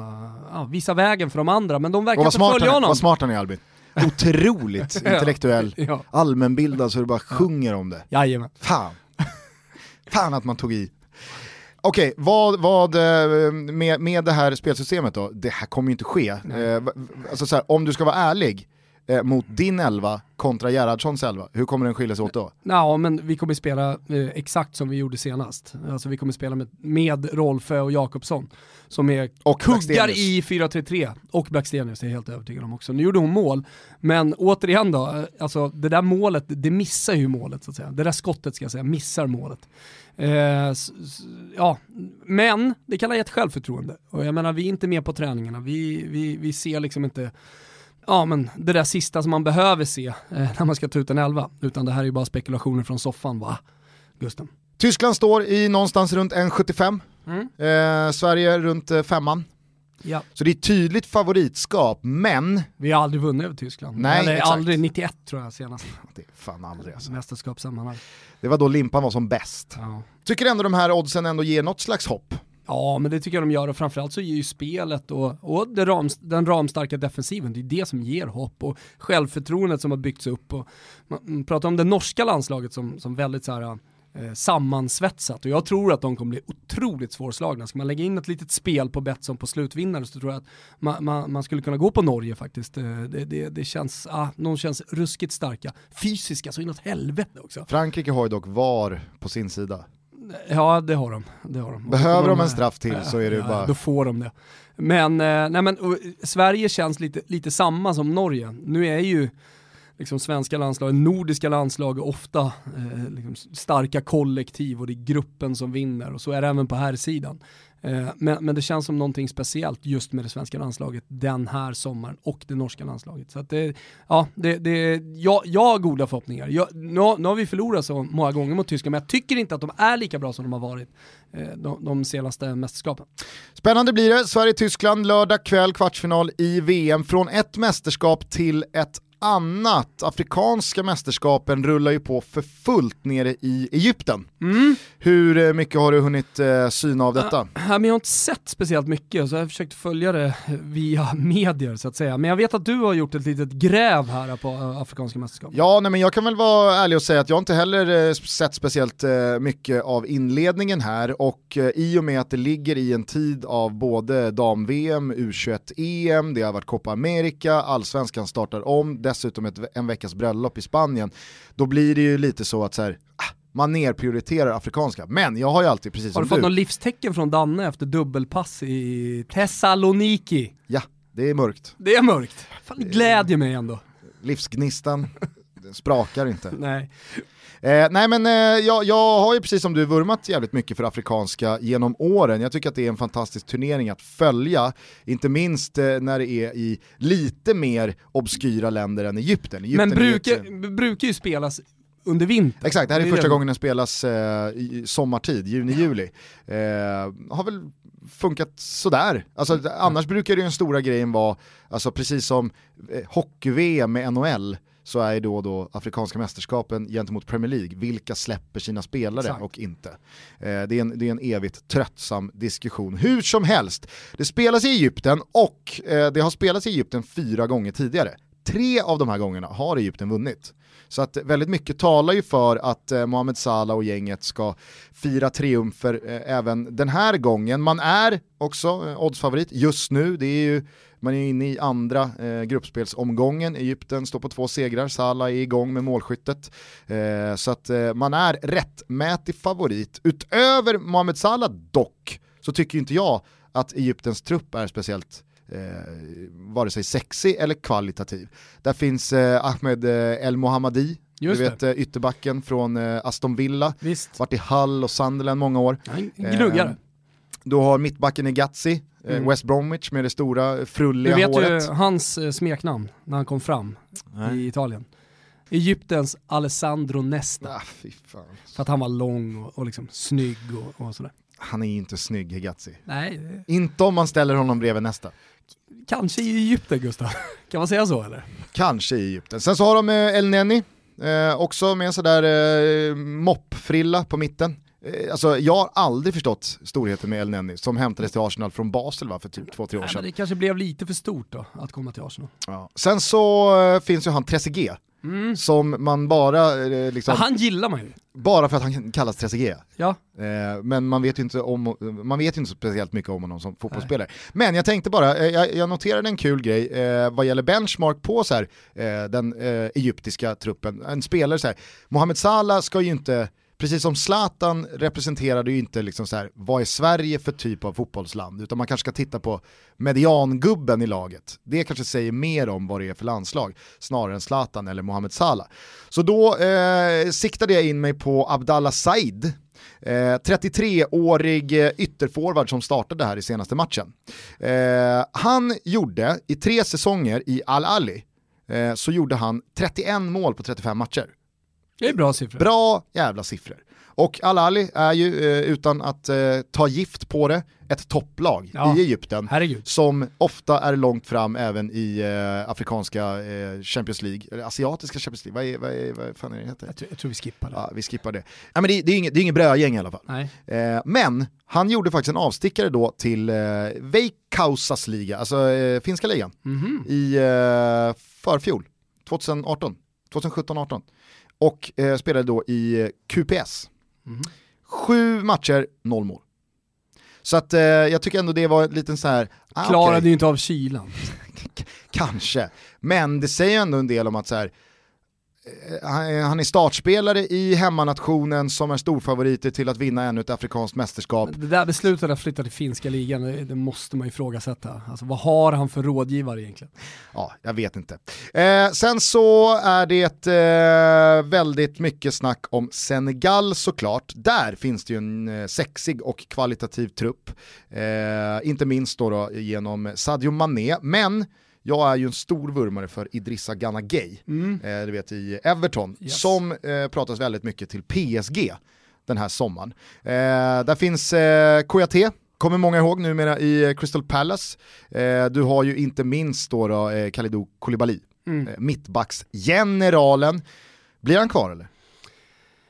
[0.52, 2.88] ja, visar vägen för de andra, men de verkar inte följa honom.
[2.88, 3.58] vad smart han är Albin.
[4.06, 6.04] Otroligt intellektuell, Ja.
[6.12, 8.04] allmänbildad så det bara sjunger om det.
[8.10, 8.50] Jajamän.
[8.60, 8.94] Fan.
[10.08, 10.92] Fan att man tog i.
[11.82, 15.32] Okej, vad, vad eh, med, med det här spelsystemet då?
[15.34, 16.30] Det här kommer ju inte ske.
[16.30, 16.84] Eh,
[17.30, 18.68] alltså så här, om du ska vara ärlig
[19.08, 22.52] eh, mot din elva kontra Gerhardssons elva, hur kommer den skilja sig åt då?
[22.64, 25.74] Ja, men vi kommer spela eh, exakt som vi gjorde senast.
[25.90, 28.50] Alltså vi kommer spela med, med Rolfö och Jakobsson
[28.88, 32.94] som är Och kuggar i 4-3-3 och Blackstenius är jag helt övertygad om också.
[32.94, 33.66] Nu gjorde hon mål,
[34.00, 37.92] men återigen då, eh, alltså det där målet, det missar ju målet så att säga.
[37.92, 39.70] Det där skottet ska jag säga, missar målet.
[40.18, 41.20] Eh, s, s,
[41.58, 41.78] ja,
[42.26, 43.98] men det kan ha gett självförtroende.
[44.10, 47.32] Och jag menar, vi är inte med på träningarna, vi, vi, vi ser liksom inte
[48.08, 51.10] ja, men det där sista som man behöver se eh, när man ska ta ut
[51.10, 51.50] en elva.
[51.62, 53.60] Utan det här är ju bara spekulationer från soffan, va?
[54.20, 54.48] Gusten.
[54.78, 57.00] Tyskland står i någonstans runt 1,75.
[57.28, 57.40] Mm.
[58.08, 59.44] Eh, Sverige runt eh, femman.
[60.04, 60.22] Ja.
[60.34, 63.98] Så det är tydligt favoritskap, men Vi har aldrig vunnit över Tyskland.
[63.98, 64.52] Nej, Eller exakt.
[64.52, 65.86] aldrig, 91 tror jag senast.
[66.16, 67.12] det är fan aldrig alltså.
[67.12, 67.98] Mästerskapssammanhang.
[68.42, 69.74] Det var då limpan var som bäst.
[69.78, 70.02] Ja.
[70.24, 72.36] Tycker ändå de här oddsen ändå ger något slags hopp
[72.68, 75.68] ja, men det tycker jag de gör och framförallt så ger ju spelet och, och
[75.68, 79.98] det ram, den ramstarka defensiven, det är det som ger hopp och självförtroendet som har
[79.98, 80.54] byggts upp.
[80.54, 80.68] Och
[81.08, 83.62] man, man pratar om det norska landslaget som, som väldigt så här,
[84.14, 87.68] eh, sammansvetsat och jag tror att de kommer bli otroligt svårslagna.
[87.68, 90.48] Ska man lägga in ett litet spel på Betsson på slutvinnare så tror jag att
[90.80, 92.78] man, man, man skulle kunna gå på Norge faktiskt.
[92.78, 97.66] Eh, det, det, det känns, ah, de känns ruskigt starka, fysiska så inåt helvete också.
[97.70, 99.86] Frankrike har ju dock VAR på sin sida.
[100.48, 101.24] Ja det har de.
[101.44, 101.90] Det har de.
[101.90, 103.66] Behöver de en straff till så är det ja, bara...
[103.66, 104.32] Då får de det.
[104.76, 105.78] Men, eh, nej men
[106.24, 108.56] Sverige känns lite, lite samma som Norge.
[108.64, 109.30] Nu är ju
[109.98, 112.42] liksom svenska landslag, nordiska landslag ofta
[112.78, 116.68] eh, liksom starka kollektiv och det är gruppen som vinner och så är det även
[116.68, 117.40] på här sidan.
[117.82, 121.74] Eh, men, men det känns som någonting speciellt just med det svenska landslaget den här
[121.74, 123.32] sommaren och det norska landslaget.
[123.32, 123.76] Så att det,
[124.08, 126.48] ja, det, det, jag, jag har goda förhoppningar.
[126.48, 129.36] Jag, nu, har- nu har vi förlorat så många gånger mot Tyskland men jag tycker
[129.36, 130.90] inte att de är lika bra som de har varit
[131.34, 133.06] eh, de, de senaste mästerskapen.
[133.54, 137.04] Spännande blir det, Sverige-Tyskland lördag kväll kvartsfinal i VM.
[137.04, 140.04] Från ett mästerskap till ett annat.
[140.04, 144.28] Afrikanska mästerskapen rullar ju på för fullt nere i Egypten.
[145.00, 147.48] Hur eh, mycket har du hunnit eh, syna av detta?
[147.54, 151.14] Ja, men jag har inte sett speciellt mycket så jag har försökt följa det via
[151.16, 152.18] medier så att säga.
[152.18, 155.58] Men jag vet att du har gjort ett litet gräv här på eh, Afrikanska mästerskapen.
[155.58, 158.14] Ja, nej, men jag kan väl vara ärlig och säga att jag inte heller eh,
[158.14, 162.78] sett speciellt eh, mycket av inledningen här och eh, i och med att det ligger
[162.78, 169.02] i en tid av både dam-VM, U21-EM, det har varit Copa America, allsvenskan startar om,
[169.16, 171.12] dessutom ett, en veckas bröllop i Spanien,
[171.56, 175.06] då blir det ju lite så att så här, ah, man nerprioriterar afrikanska.
[175.06, 177.68] Men jag har ju alltid, precis Har du som fått du, något livstecken från Danne
[177.68, 180.54] efter dubbelpass i Thessaloniki?
[180.68, 181.76] ja, det är mörkt.
[181.78, 182.48] Det är mörkt.
[182.64, 183.80] Fan, det glädjer mig ändå.
[184.22, 185.08] Livsgnistan,
[185.54, 186.52] den sprakar inte.
[186.60, 186.92] Nej.
[187.66, 188.32] Eh, nej men eh,
[188.66, 192.42] jag, jag har ju precis som du vurmat jävligt mycket för afrikanska genom åren.
[192.42, 194.74] Jag tycker att det är en fantastisk turnering att följa,
[195.06, 199.64] inte minst eh, när det är i lite mer obskyra länder än Egypten.
[199.64, 201.62] Egypten Men brukar, brukar ju spelas
[202.06, 202.66] under vintern.
[202.68, 203.30] Exakt, det här är Det första det.
[203.30, 206.10] gången den spelas eh, i sommartid, juni-juli.
[206.48, 206.56] Eh,
[207.36, 207.62] har väl
[208.12, 209.26] funkat sådär.
[209.36, 211.36] Alltså, annars brukar det ju den stora grejen vara,
[211.70, 212.52] alltså, precis som
[212.92, 218.60] eh, hockey-VM med NHL, så är då, då Afrikanska mästerskapen gentemot Premier League, vilka släpper
[218.60, 219.42] sina spelare Exakt.
[219.42, 219.90] och inte.
[219.90, 219.98] Eh,
[220.40, 222.98] det, är en, det är en evigt tröttsam diskussion.
[222.98, 227.48] Hur som helst, det spelas i Egypten och eh, det har spelats i Egypten fyra
[227.48, 228.16] gånger tidigare.
[228.44, 230.54] tre av de här gångerna har Egypten vunnit.
[230.88, 234.56] Så att väldigt mycket talar ju för att eh, Mohamed Salah och gänget ska
[234.94, 237.62] fira triumfer eh, även den här gången.
[237.62, 240.66] Man är också eh, oddsfavorit just nu, det är ju,
[241.06, 245.74] man är inne i andra eh, gruppspelsomgången, Egypten står på två segrar, Salah är igång
[245.74, 246.52] med målskyttet.
[246.88, 250.00] Eh, så att eh, man är rättmätig favorit.
[250.04, 255.60] Utöver Mohamed Salah dock, så tycker inte jag att Egyptens trupp är speciellt eh,
[256.32, 258.28] vare sig sexig eller kvalitativ.
[258.62, 263.36] Där finns eh, Ahmed eh, El Mohammadi, Just du vet eh, ytterbacken från eh, Aston
[263.36, 264.20] Villa, Visst.
[264.20, 265.78] varit i Hull och Sunderland många år.
[265.88, 266.70] Han gnuggare.
[266.70, 266.76] Eh,
[267.44, 269.26] Du har mittbacken i eh, Mm.
[269.28, 271.64] West Bromwich med det stora Du frulliga vet håret.
[271.64, 273.78] ju hans eh, smeknamn när han kom fram
[274.14, 274.38] Nej.
[274.40, 274.86] i Italien.
[275.50, 277.50] Egyptens Alessandro Nesta.
[277.50, 277.62] Ah.
[278.46, 280.38] För att han var lång och, och liksom snygg
[280.78, 281.12] och, och sådär.
[281.38, 282.78] Han är ju inte snygg Hegazi.
[282.84, 285.12] Nej, Inte om man ställer honom bredvid nästa.
[285.88, 287.08] kanske i Egypten Gustav.
[287.52, 288.26] Kan man säga så eller?
[288.52, 289.42] Kanske i Egypten.
[289.42, 290.64] Sen så har de eh, El Neni,
[291.02, 292.24] eh, också med en sådär
[292.90, 294.56] eh, moppfrilla på mitten.
[294.86, 298.72] Eh, alltså jag har aldrig förstått storheten med El Neni som hämtades till Arsenal från
[298.72, 300.02] Basel va, för typ två, tre år Nej, sedan.
[300.02, 302.30] men det kanske blev lite för stort då att komma till Arsenal.
[302.48, 302.70] Ja.
[302.76, 304.78] Sen så eh, finns ju han Trezeguet,
[305.38, 307.92] som man bara, eh, liksom, han gillar man ju.
[308.14, 309.58] bara för att han kallas Trezeguet.
[309.76, 309.96] Ja,
[310.64, 313.56] men man vet ju inte, om, man vet ju inte speciellt mycket om honom som
[313.56, 314.08] fotbollsspelare.
[314.34, 316.70] Men jag tänkte bara, jag, jag noterade en kul grej
[317.12, 318.48] vad gäller benchmark på så här,
[319.08, 319.34] den
[319.76, 320.82] egyptiska truppen.
[320.86, 321.56] En spelare så här,
[321.90, 326.62] Mohamed Salah ska ju inte, precis som Zlatan representerade ju inte liksom så här, vad
[326.62, 329.42] är Sverige för typ av fotbollsland, utan man kanske ska titta på
[329.78, 331.40] mediangubben i laget.
[331.44, 335.12] Det kanske säger mer om vad det är för landslag, snarare än Zlatan eller Mohamed
[335.12, 335.48] Salah.
[335.90, 339.34] Så då eh, siktade jag in mig på Abdallah Said,
[339.82, 343.94] Eh, 33-årig eh, ytterforward som startade här i senaste matchen.
[344.40, 348.04] Eh, han gjorde i tre säsonger i Al-Ali,
[348.48, 351.10] eh, så gjorde han 31 mål på 35 matcher
[351.80, 352.40] det är bra siffror.
[352.40, 353.58] Bra jävla siffror.
[353.98, 356.16] Och Al-Ali är ju, eh, utan att eh,
[356.52, 358.78] ta gift på det, ett topplag Ja.
[358.78, 359.28] i Egypten.
[359.32, 359.68] Herregud.
[359.68, 363.16] Som ofta är långt fram även i eh, afrikanska
[363.64, 366.68] Champions League, eller asiatiska Champions League, vad, är, vad, är, vad fan är det heter?
[366.68, 367.56] Jag, tror, jag tror vi skippar det.
[367.56, 368.24] Ja, vi skippar det.
[368.54, 370.02] Ja, men det, det är inget, det är inget brödgäng i alla fall.
[370.08, 370.30] Nej.
[370.86, 373.36] Men han gjorde faktiskt en avstickare då till eh,
[373.82, 375.38] Veikkausas liga, alltså
[375.84, 376.84] finska ligan, Mhm.
[376.88, 378.68] i eh, förfjol,
[379.10, 379.76] 2018,
[380.14, 380.82] 2017-18.
[381.46, 383.70] Och eh, spelade då i eh, QPS.
[384.04, 384.22] Mhm.
[384.64, 386.22] Sju matcher, noll mål.
[387.22, 390.08] Så att eh, jag tycker ändå det var en liten så här, ah, Klarade okej,
[390.08, 390.92] ju inte av kylan.
[391.92, 392.50] kanske.
[392.80, 394.52] Men det säger ändå en del om att så här,
[395.82, 400.76] han han är startspelare i hemmanationen som är storfavoriter till att vinna ännu ett afrikanskt
[400.76, 401.30] mästerskap.
[401.34, 404.82] Det där beslutet att flytta till finska ligan, det, det måste man ifrågasätta.
[404.90, 406.72] Alltså vad har han för rådgivare egentligen?
[407.14, 407.98] Ja, jag vet inte.
[408.34, 414.14] Eh, sen så är det eh, väldigt mycket snack om Senegal såklart.
[414.16, 417.30] Där finns det ju en eh, sexig och kvalitativ trupp.
[417.70, 421.26] Eh, inte minst då, då genom Sadio Mané, men
[421.68, 424.18] jag är ju en stor vurmare för Idrissa Gana Gueye,
[424.64, 426.20] eh, du vet i Everton, Yes.
[426.22, 428.52] som eh, pratas väldigt mycket till PSG
[429.06, 429.74] den här sommaren.
[430.04, 434.58] Eh, där finns eh, Kouyaté, kommer många ihåg numera i eh, Crystal Palace.
[434.92, 438.48] Eh, du har ju inte minst då, då eh, Kalidou Koulibaly, Mm.
[438.48, 440.42] eh, mittbacksgeneralen.
[441.02, 441.68] Blir han kvar eller?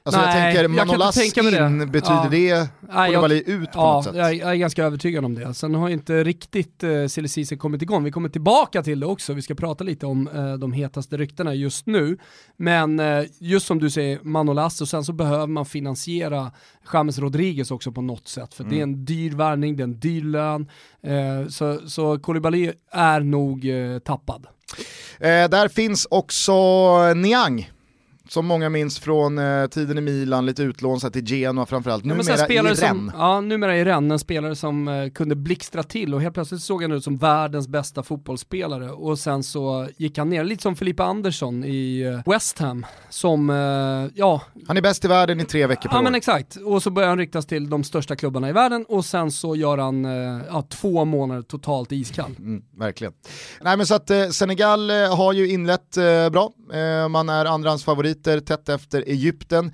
[0.08, 1.68] Alltså jag Nej, tänker jag kan inte Manolas tänka mig det.
[1.68, 2.28] in, betyder Ja.
[2.30, 2.68] det jag-
[3.06, 4.16] Koulibaly ut på Ja, något sätt?
[4.16, 5.54] jag, jag är ganska övertygad om det.
[5.54, 8.04] Sen har inte riktigt eh, silly season kommit igång.
[8.04, 9.34] Vi kommer tillbaka till det också.
[9.34, 12.18] Vi ska prata lite om eh, de hetaste ryktena just nu.
[12.58, 16.52] Men eh, just som du säger, Manolas och sen så behöver man finansiera
[16.94, 18.54] James Rodriguez också på något sätt.
[18.54, 20.70] För det är en dyr värvning, det är en dyr lön.
[21.04, 24.48] Eh, så, så Koulibaly är nog eh, tappad.
[25.20, 26.54] Eh, där finns också
[27.14, 27.72] Niang,
[28.28, 32.04] som många minns från eh, tiden i Milan, lite utlån så till Genoa framförallt.
[32.04, 33.14] Ja, men Numera sen spelare i Rennes.
[33.18, 36.82] ja, numera i Rennes, en spelare som eh, kunde blixtra till och helt plötsligt såg
[36.82, 41.04] han ut som världens bästa fotbollsspelare och sen så gick han ner, lite som Filippa
[41.04, 43.56] Andersson i eh, West Ham, som, eh,
[44.16, 46.04] ja, Han är bäst i världen i tre veckor per ja år.
[46.04, 49.32] men exakt, och så börjar han ryktas till de största klubbarna i världen och sen
[49.32, 52.36] så gör han eh, ja, två månader totalt iskall.
[52.40, 53.14] Mm, verkligen.
[53.62, 55.96] Nej men så att eh, Senegal har ju inlett
[56.32, 56.52] bra,
[57.10, 59.72] man är andrahandsfavoriter tätt efter Egypten.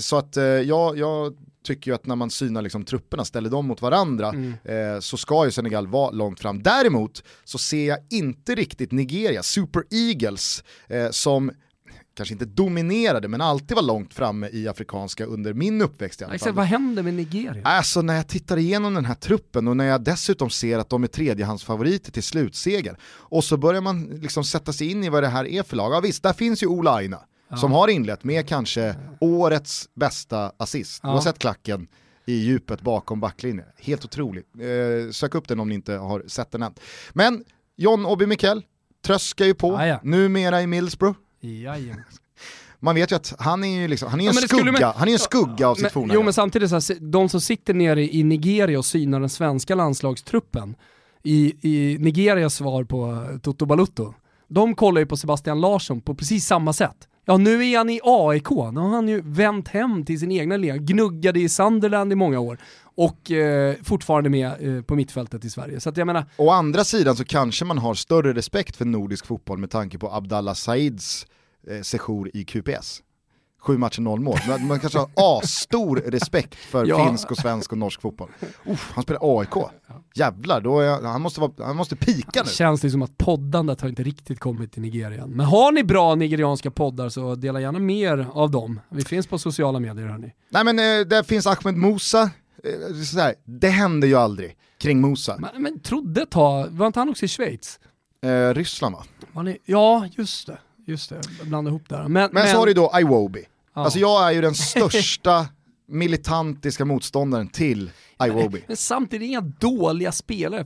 [0.00, 3.66] Så att eh, jag, jag tycker ju att när man synar liksom trupperna, ställer dem
[3.66, 6.62] mot varandra, eh, så ska ju Senegal vara långt fram.
[6.62, 11.50] Däremot så ser jag inte riktigt Nigeria, Super Eagles, eh, som
[12.16, 16.38] kanske inte dominerade, men alltid var långt framme i afrikanska under min uppväxt i alla
[16.38, 16.52] fall.
[16.52, 17.62] Vad händer med Nigeria?
[17.64, 21.02] Alltså när jag tittar igenom den här truppen och när jag dessutom ser att de
[21.04, 25.28] är tredjehandsfavoriter till slutseger och så börjar man liksom sätta sig in i vad det
[25.28, 25.92] här är för lag.
[25.92, 27.20] Ja visst, där finns ju Ola Aina
[27.60, 31.02] som har inlett med kanske årets bästa assist.
[31.02, 31.22] Du har Ja.
[31.22, 31.88] sett klacken
[32.26, 33.66] i djupet bakom backlinjen.
[33.80, 34.46] Helt otroligt.
[34.58, 36.74] Eh, sök upp den om ni inte har sett den än.
[37.12, 37.44] Men
[37.76, 38.62] John Obi Mikel
[39.06, 40.00] tröskar ju på, Ja, ja.
[40.02, 41.18] numera i Middlesbrough.
[41.46, 42.04] Jajamän.
[42.80, 45.08] Man vet ju att han är ju liksom, han är Ja, en skugga, man- han
[45.08, 47.74] är en skugga av sitt Men, forna jo men samtidigt, så här, de som sitter
[47.74, 50.74] nere i Nigeria och synar den svenska landslagstruppen,
[51.22, 54.14] i, i Nigerias svar på eh, Toto Balutto,
[54.48, 57.08] de kollar ju på Sebastian Larsson på precis samma sätt.
[57.24, 60.56] Ja nu är han i AIK, nu har han ju vänt hem till sin egna
[60.56, 65.50] liga, gnuggade i Sunderland i många år och eh, fortfarande med eh, på mittfältet i
[65.50, 65.80] Sverige.
[65.80, 69.26] Så att jag menar, Å andra sidan så kanske man har större respekt för nordisk
[69.26, 71.26] fotboll med tanke på Abdallah Saids
[71.70, 73.02] eh, sejour i QPS.
[73.60, 74.38] Sju matcher, noll mål.
[74.48, 75.08] Man, man kanske har
[75.42, 77.06] asstor respekt för Ja.
[77.06, 78.28] finsk och svensk och norsk fotboll.
[78.66, 79.54] Uff, han spelar AIK.
[80.14, 82.50] Jävlar, då är, han, måste vara, han måste pika nu.
[82.50, 85.30] känns det som att poddandet har inte riktigt kommit till Nigeria än.
[85.30, 88.80] Men har ni bra nigerianska poddar så dela gärna mer av dem.
[88.88, 90.32] Vi finns på sociala medier hörni.
[90.48, 92.22] Nej men eh, där finns Ahmed Musa.
[92.22, 95.36] Eh, här, det händer ju aldrig kring Musa.
[95.38, 97.80] Men, men trodde ett tag, var inte han också i Schweiz?
[98.24, 99.04] Eh, Ryssland va?
[99.64, 100.58] Ja, just det.
[100.86, 102.08] Just det, jag blandade ihop där.
[102.08, 103.44] Men, Men, så har du då Iwobi.
[103.74, 103.84] Ja.
[103.84, 105.46] Alltså jag är ju den största
[105.88, 107.90] militantiska motståndaren till
[108.26, 108.64] Iwobi.
[108.68, 110.64] men samtidigt inga dåliga spelare.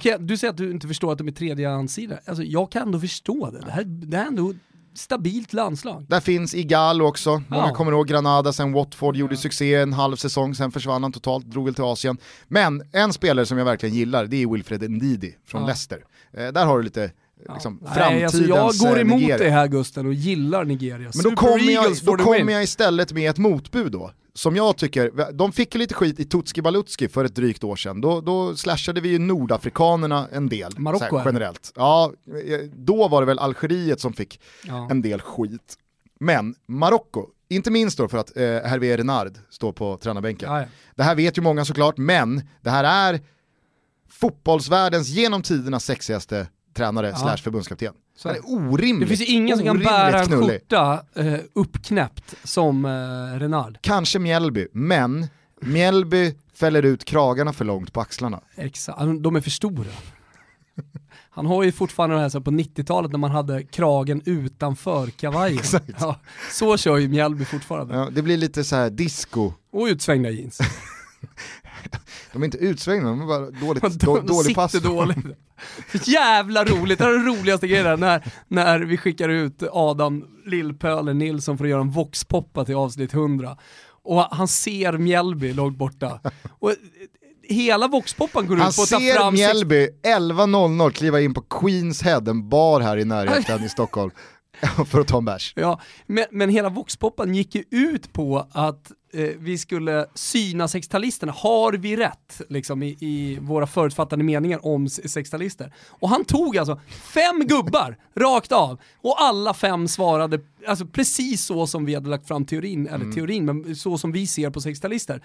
[0.00, 2.18] Kan, du säger att du inte förstår att de är tredjehandsidor.
[2.26, 3.60] Alltså, jag kan ändå förstå det.
[3.60, 4.54] Det här, det här är ändå
[4.94, 6.06] stabilt landslag.
[6.08, 7.74] Där finns Igalo också, många Ja.
[7.74, 11.64] kommer ihåg Granada sen Watford gjorde succé en halv säsong, sen försvann han totalt, drog
[11.64, 12.18] väl till Asien.
[12.48, 15.66] Men en spelare som jag verkligen gillar, det är Wilfred Ndidi från Ja.
[15.66, 16.04] Leicester.
[16.32, 17.10] Eh, där har du lite
[17.54, 19.44] liksom, Nej, framtidens alltså jag går eh, emot Nigeria.
[19.44, 21.10] det här Gusten och gillar Nigeria.
[21.14, 24.10] Men då kommer jag, då kommer jag istället med ett motbud då.
[24.34, 28.00] Som jag tycker, de fick lite skit i Tutski Balutski för ett drygt år sedan.
[28.00, 30.78] Då, då slashade vi ju nordafrikanerna en del.
[30.78, 31.72] Marocko, generellt.
[31.76, 32.12] Ja,
[32.46, 34.88] eh, då var det väl Algeriet som fick Ja.
[34.90, 35.74] en del skit.
[36.20, 40.52] Men Marocko, inte minst då för att eh, Hervé Renard står på tränarbänken.
[40.52, 40.66] Ja, ja.
[40.94, 43.20] Det här vet ju många såklart, men det här är
[44.10, 47.94] fotbollsvärldens genom tiderna sexigaste tränare slash förbundskapten.
[48.16, 52.84] Så Han är orimligt, Det finns ingen som kan bära en skjorta eh, uppknäppt som
[52.84, 53.78] eh, Renard.
[53.80, 55.26] Kanske Mjällby, men
[55.60, 58.40] Mjällby fäller ut kragarna för långt på axlarna.
[58.56, 59.90] Exakt, de är för stora.
[61.30, 65.62] Han har ju fortfarande det här så på 90-talet när man hade kragen utanför kavajen.
[66.00, 67.94] Ja, så kör ju Mjällby fortfarande.
[67.94, 69.52] Ja, det blir lite så här disco.
[69.72, 70.58] Och utsvängda jeans.
[72.32, 74.72] De är inte utsvängda, de är bara dåligt, De, då, dålig pass.
[74.72, 75.18] dåligt.
[76.06, 81.18] Jävla roligt, det här är den roligaste grejen när, när vi skickar ut Adam Lillpölen
[81.18, 83.56] Nilsson för att göra en voxpoppa till avsnitt 100.
[84.04, 86.20] Och han ser Mjällby långt borta.
[86.58, 86.74] Och
[87.48, 91.40] hela voxpoppan går Han ut på att ta ser fram Mjällby 11.00 kliva in på
[91.40, 94.10] Queens Head, en bar här i närheten i Stockholm,
[94.86, 95.52] för att ta en bärs.
[95.56, 101.32] Ja, men, men hela voxpoppan gick ju ut på att eh, vi skulle syna sextalisterna.
[101.32, 105.72] Har vi rätt liksom, i, i våra förutfattade meningar om sextalister?
[105.88, 106.80] Och han tog alltså
[107.14, 112.28] fem gubbar rakt av och alla fem svarade alltså, precis så som vi hade lagt
[112.28, 115.22] fram teorin, eller teorin, men så som vi ser på sextalister.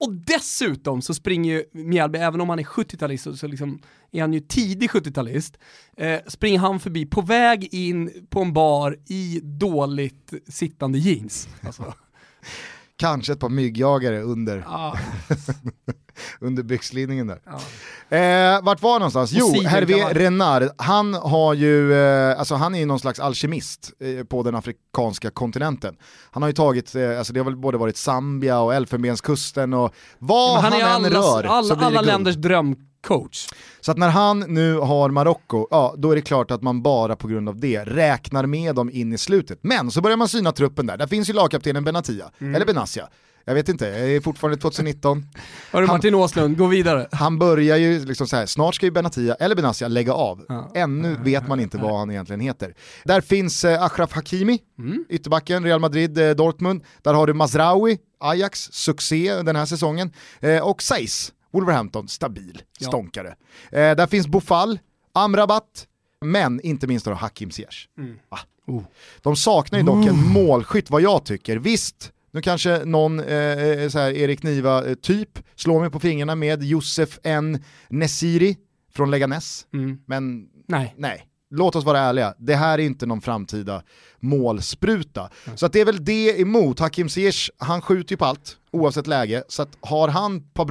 [0.00, 4.20] Och dessutom så springer ju Mjällby, även om han är 70-talist, så- så liksom är
[4.20, 5.58] han ju tidig 70-talist,
[5.96, 11.48] eh, springer han förbi på väg in på en bar i dåligt sittande jeans.
[11.62, 11.94] Alltså,
[12.98, 14.98] Kanske ett par myggjagare under, ah,
[16.40, 17.40] under byxlinningen där.
[17.44, 17.60] ja.
[18.16, 19.32] Eh, vart var någonstans?
[19.32, 19.62] Jo.
[19.66, 24.42] Hervé Renard, han har ju, eh, alltså han är ju någon slags alkemist eh, på
[24.42, 25.96] den afrikanska kontinenten.
[26.30, 29.94] Han har ju tagit, eh, alltså det har väl både varit Zambia och Elfenbenskusten och
[30.18, 32.06] vad Men han, han är än allas, rör så alla, blir det alla guld.
[32.06, 32.36] länders
[33.08, 33.48] drömcoach.
[33.80, 37.16] Så att när han nu har Marocko, ja då är det klart att man bara
[37.16, 39.58] på grund av det räknar med dem in i slutet.
[39.62, 42.54] Men så börjar man syna truppen där, där finns ju lagkaptenen Benatia, Mm.
[42.54, 43.08] eller Benassia.
[43.44, 45.26] Jag vet inte, det är fortfarande 2019.
[45.72, 47.08] Hörru Martin Åslund, gå vidare.
[47.12, 50.44] Han börjar ju liksom så här, snart ska ju Benatia eller Benassia lägga av.
[50.48, 50.70] Ja.
[50.74, 52.74] Ännu vet man inte vad han egentligen heter.
[53.04, 55.04] Där finns eh, Achraf Hakimi, Mm.
[55.08, 56.82] ytterbacken, Real Madrid, eh, Dortmund.
[57.02, 60.12] Där har du Mazraoui, Ajax, succé den här säsongen.
[60.40, 62.88] Eh, och Saiz, Wolverhampton, stabil, Ja.
[62.88, 63.28] stånkare.
[63.72, 64.78] Eh, där finns Bofall,
[65.12, 65.86] Amrabat,
[66.24, 67.88] men inte minst då Hakim Ziyech.
[68.28, 68.38] Ah.
[68.66, 68.82] Oh.
[69.22, 71.56] De saknar ju dock en målskytt vad jag tycker.
[71.56, 77.18] Visst, nu kanske någon eh, så här Erik Niva-typ slår mig på fingrarna med Josef
[77.22, 77.64] N.
[77.88, 78.56] Nesiri
[78.94, 79.66] från Leganes.
[79.74, 79.98] Mm.
[80.06, 80.94] Men Nej.
[80.96, 83.82] nej, låt oss vara ärliga, det här är inte någon framtida
[84.20, 85.30] målspruta.
[85.54, 89.06] Så att det är väl det emot, Hakim Ziyech, han skjuter ju på allt, oavsett
[89.06, 90.70] läge, så att har han par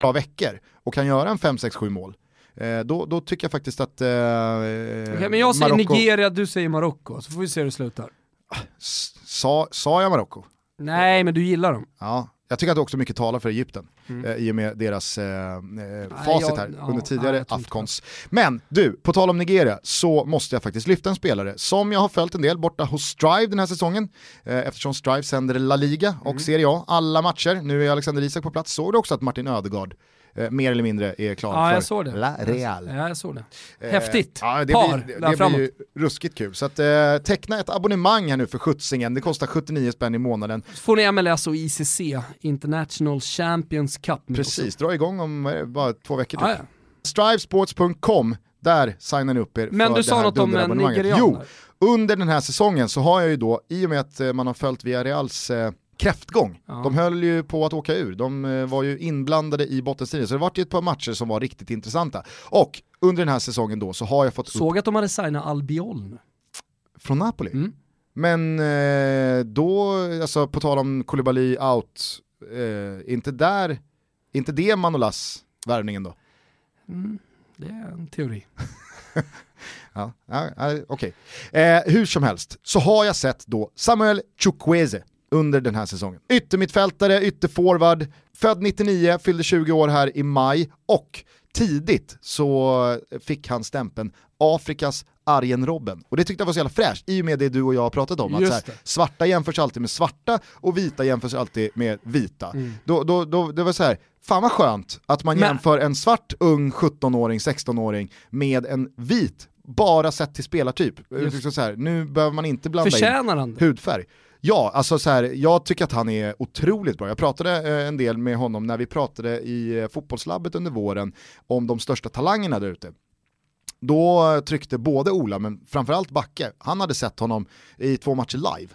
[0.00, 2.14] Bra veckor och kan göra en 5, 6, 7 mål,
[2.56, 6.46] eh, då, då tycker jag faktiskt att eh, Okej, men jag säger Marocko- Nigeria, du
[6.46, 8.10] säger Marocko, så får vi se hur det slutar.
[9.24, 10.44] Sa, sa jag Marocko?
[10.78, 11.86] Nej, men du gillar dem.
[12.00, 13.88] Ja, jag tycker att också mycket talar för Egypten
[14.24, 18.02] eh, i och med deras eh, eh, facit jag- här ja, under tidigare inte Afcons.
[18.30, 22.00] Men du, på tal om Nigeria så måste jag faktiskt lyfta en spelare som jag
[22.00, 24.08] har följt en del borta hos Strive den här säsongen
[24.44, 26.38] eh, eftersom Strive sänder La Liga och Mm.
[26.38, 27.54] Serie A alla matcher.
[27.62, 29.94] Nu är Alexander Isak på plats, såg du också att Martin Ödegaard
[30.34, 32.12] eh, mer eller mindre är klar Ja, för jag såg det.
[32.16, 32.86] La Real.
[32.94, 33.44] Ja, jag såg det.
[33.86, 34.38] Eh, Häftigt.
[34.42, 35.54] Ja, det Par, blir, det framåt.
[35.56, 35.70] blir ju
[36.04, 36.54] ruskigt kul.
[36.54, 36.86] Så att, eh,
[37.24, 40.62] teckna ett abonnemang här nu för skjutsingen, det kostar 79 spänn i månaden.
[40.72, 42.00] Så får ni MLS och ICC,
[42.40, 44.20] International Champions Cup.
[44.34, 46.48] Precis, dra igång om eh, bara två veckor typ.
[46.48, 46.64] Ja, ja.
[47.02, 50.50] Strivesports.com, där signar ni upp er Men för du det sa här något om en
[50.50, 51.04] dunderabonnemanget.
[51.04, 51.18] nigerian
[51.80, 54.32] Jo, under den här säsongen så har jag ju då, i och med att eh,
[54.32, 56.74] man har följt Villareals eh, kräftgång, Ja.
[56.84, 60.34] de höll ju på att åka ur, de eh, var ju inblandade i bottenstriden, så
[60.34, 62.22] det var ju ett par matcher som var riktigt intressanta.
[62.50, 65.08] Och under den här säsongen då så har jag fått upp Såg att de hade
[65.08, 66.18] signat Albiol nu.
[66.98, 67.50] från Napoli.
[67.50, 67.72] Mm.
[68.12, 72.20] Men eh, då, alltså på tal om Koulibaly out,
[72.52, 73.78] eh, inte där,
[74.32, 76.14] inte det Manolas värvningen då?
[77.56, 78.46] Det är en teori.
[79.92, 81.12] Ja, ja, okej.
[81.52, 86.20] Eh, hur som helst så har jag sett då Samuel Chukwueze under den här säsongen.
[86.32, 93.64] Yttermittfältare, ytterforward, född 99, fyllde 20 år här i maj och tidigt så fick han
[93.64, 96.02] stämpeln Afrikas Arjen Robben.
[96.08, 97.80] Och det tyckte jag var så jävla fräscht i och med det du och jag
[97.82, 98.34] har pratat om.
[98.34, 102.54] Att Just så här, svarta jämförs alltid med svarta och vita jämförs alltid med vita.
[102.84, 105.94] Då, då, då, det var så här, fan vad skönt att man Men- jämför en
[105.94, 110.94] svart ung 17-åring, 16-åring med en vit, bara sett till spelartyp.
[111.10, 111.34] Just.
[111.34, 113.64] Liksom så här, nu behöver man inte blanda in Förtjänar det?
[113.66, 114.04] hudfärg.
[114.40, 117.08] Ja, alltså så här, jag tycker att han är otroligt bra.
[117.08, 121.12] Jag pratade eh, en del med honom när vi pratade i eh, fotbollslabbet under våren
[121.46, 122.92] om de största talangerna där ute.
[123.80, 127.46] Då tryckte både Ola, men framförallt Backe, han hade sett honom
[127.76, 128.72] i två matcher live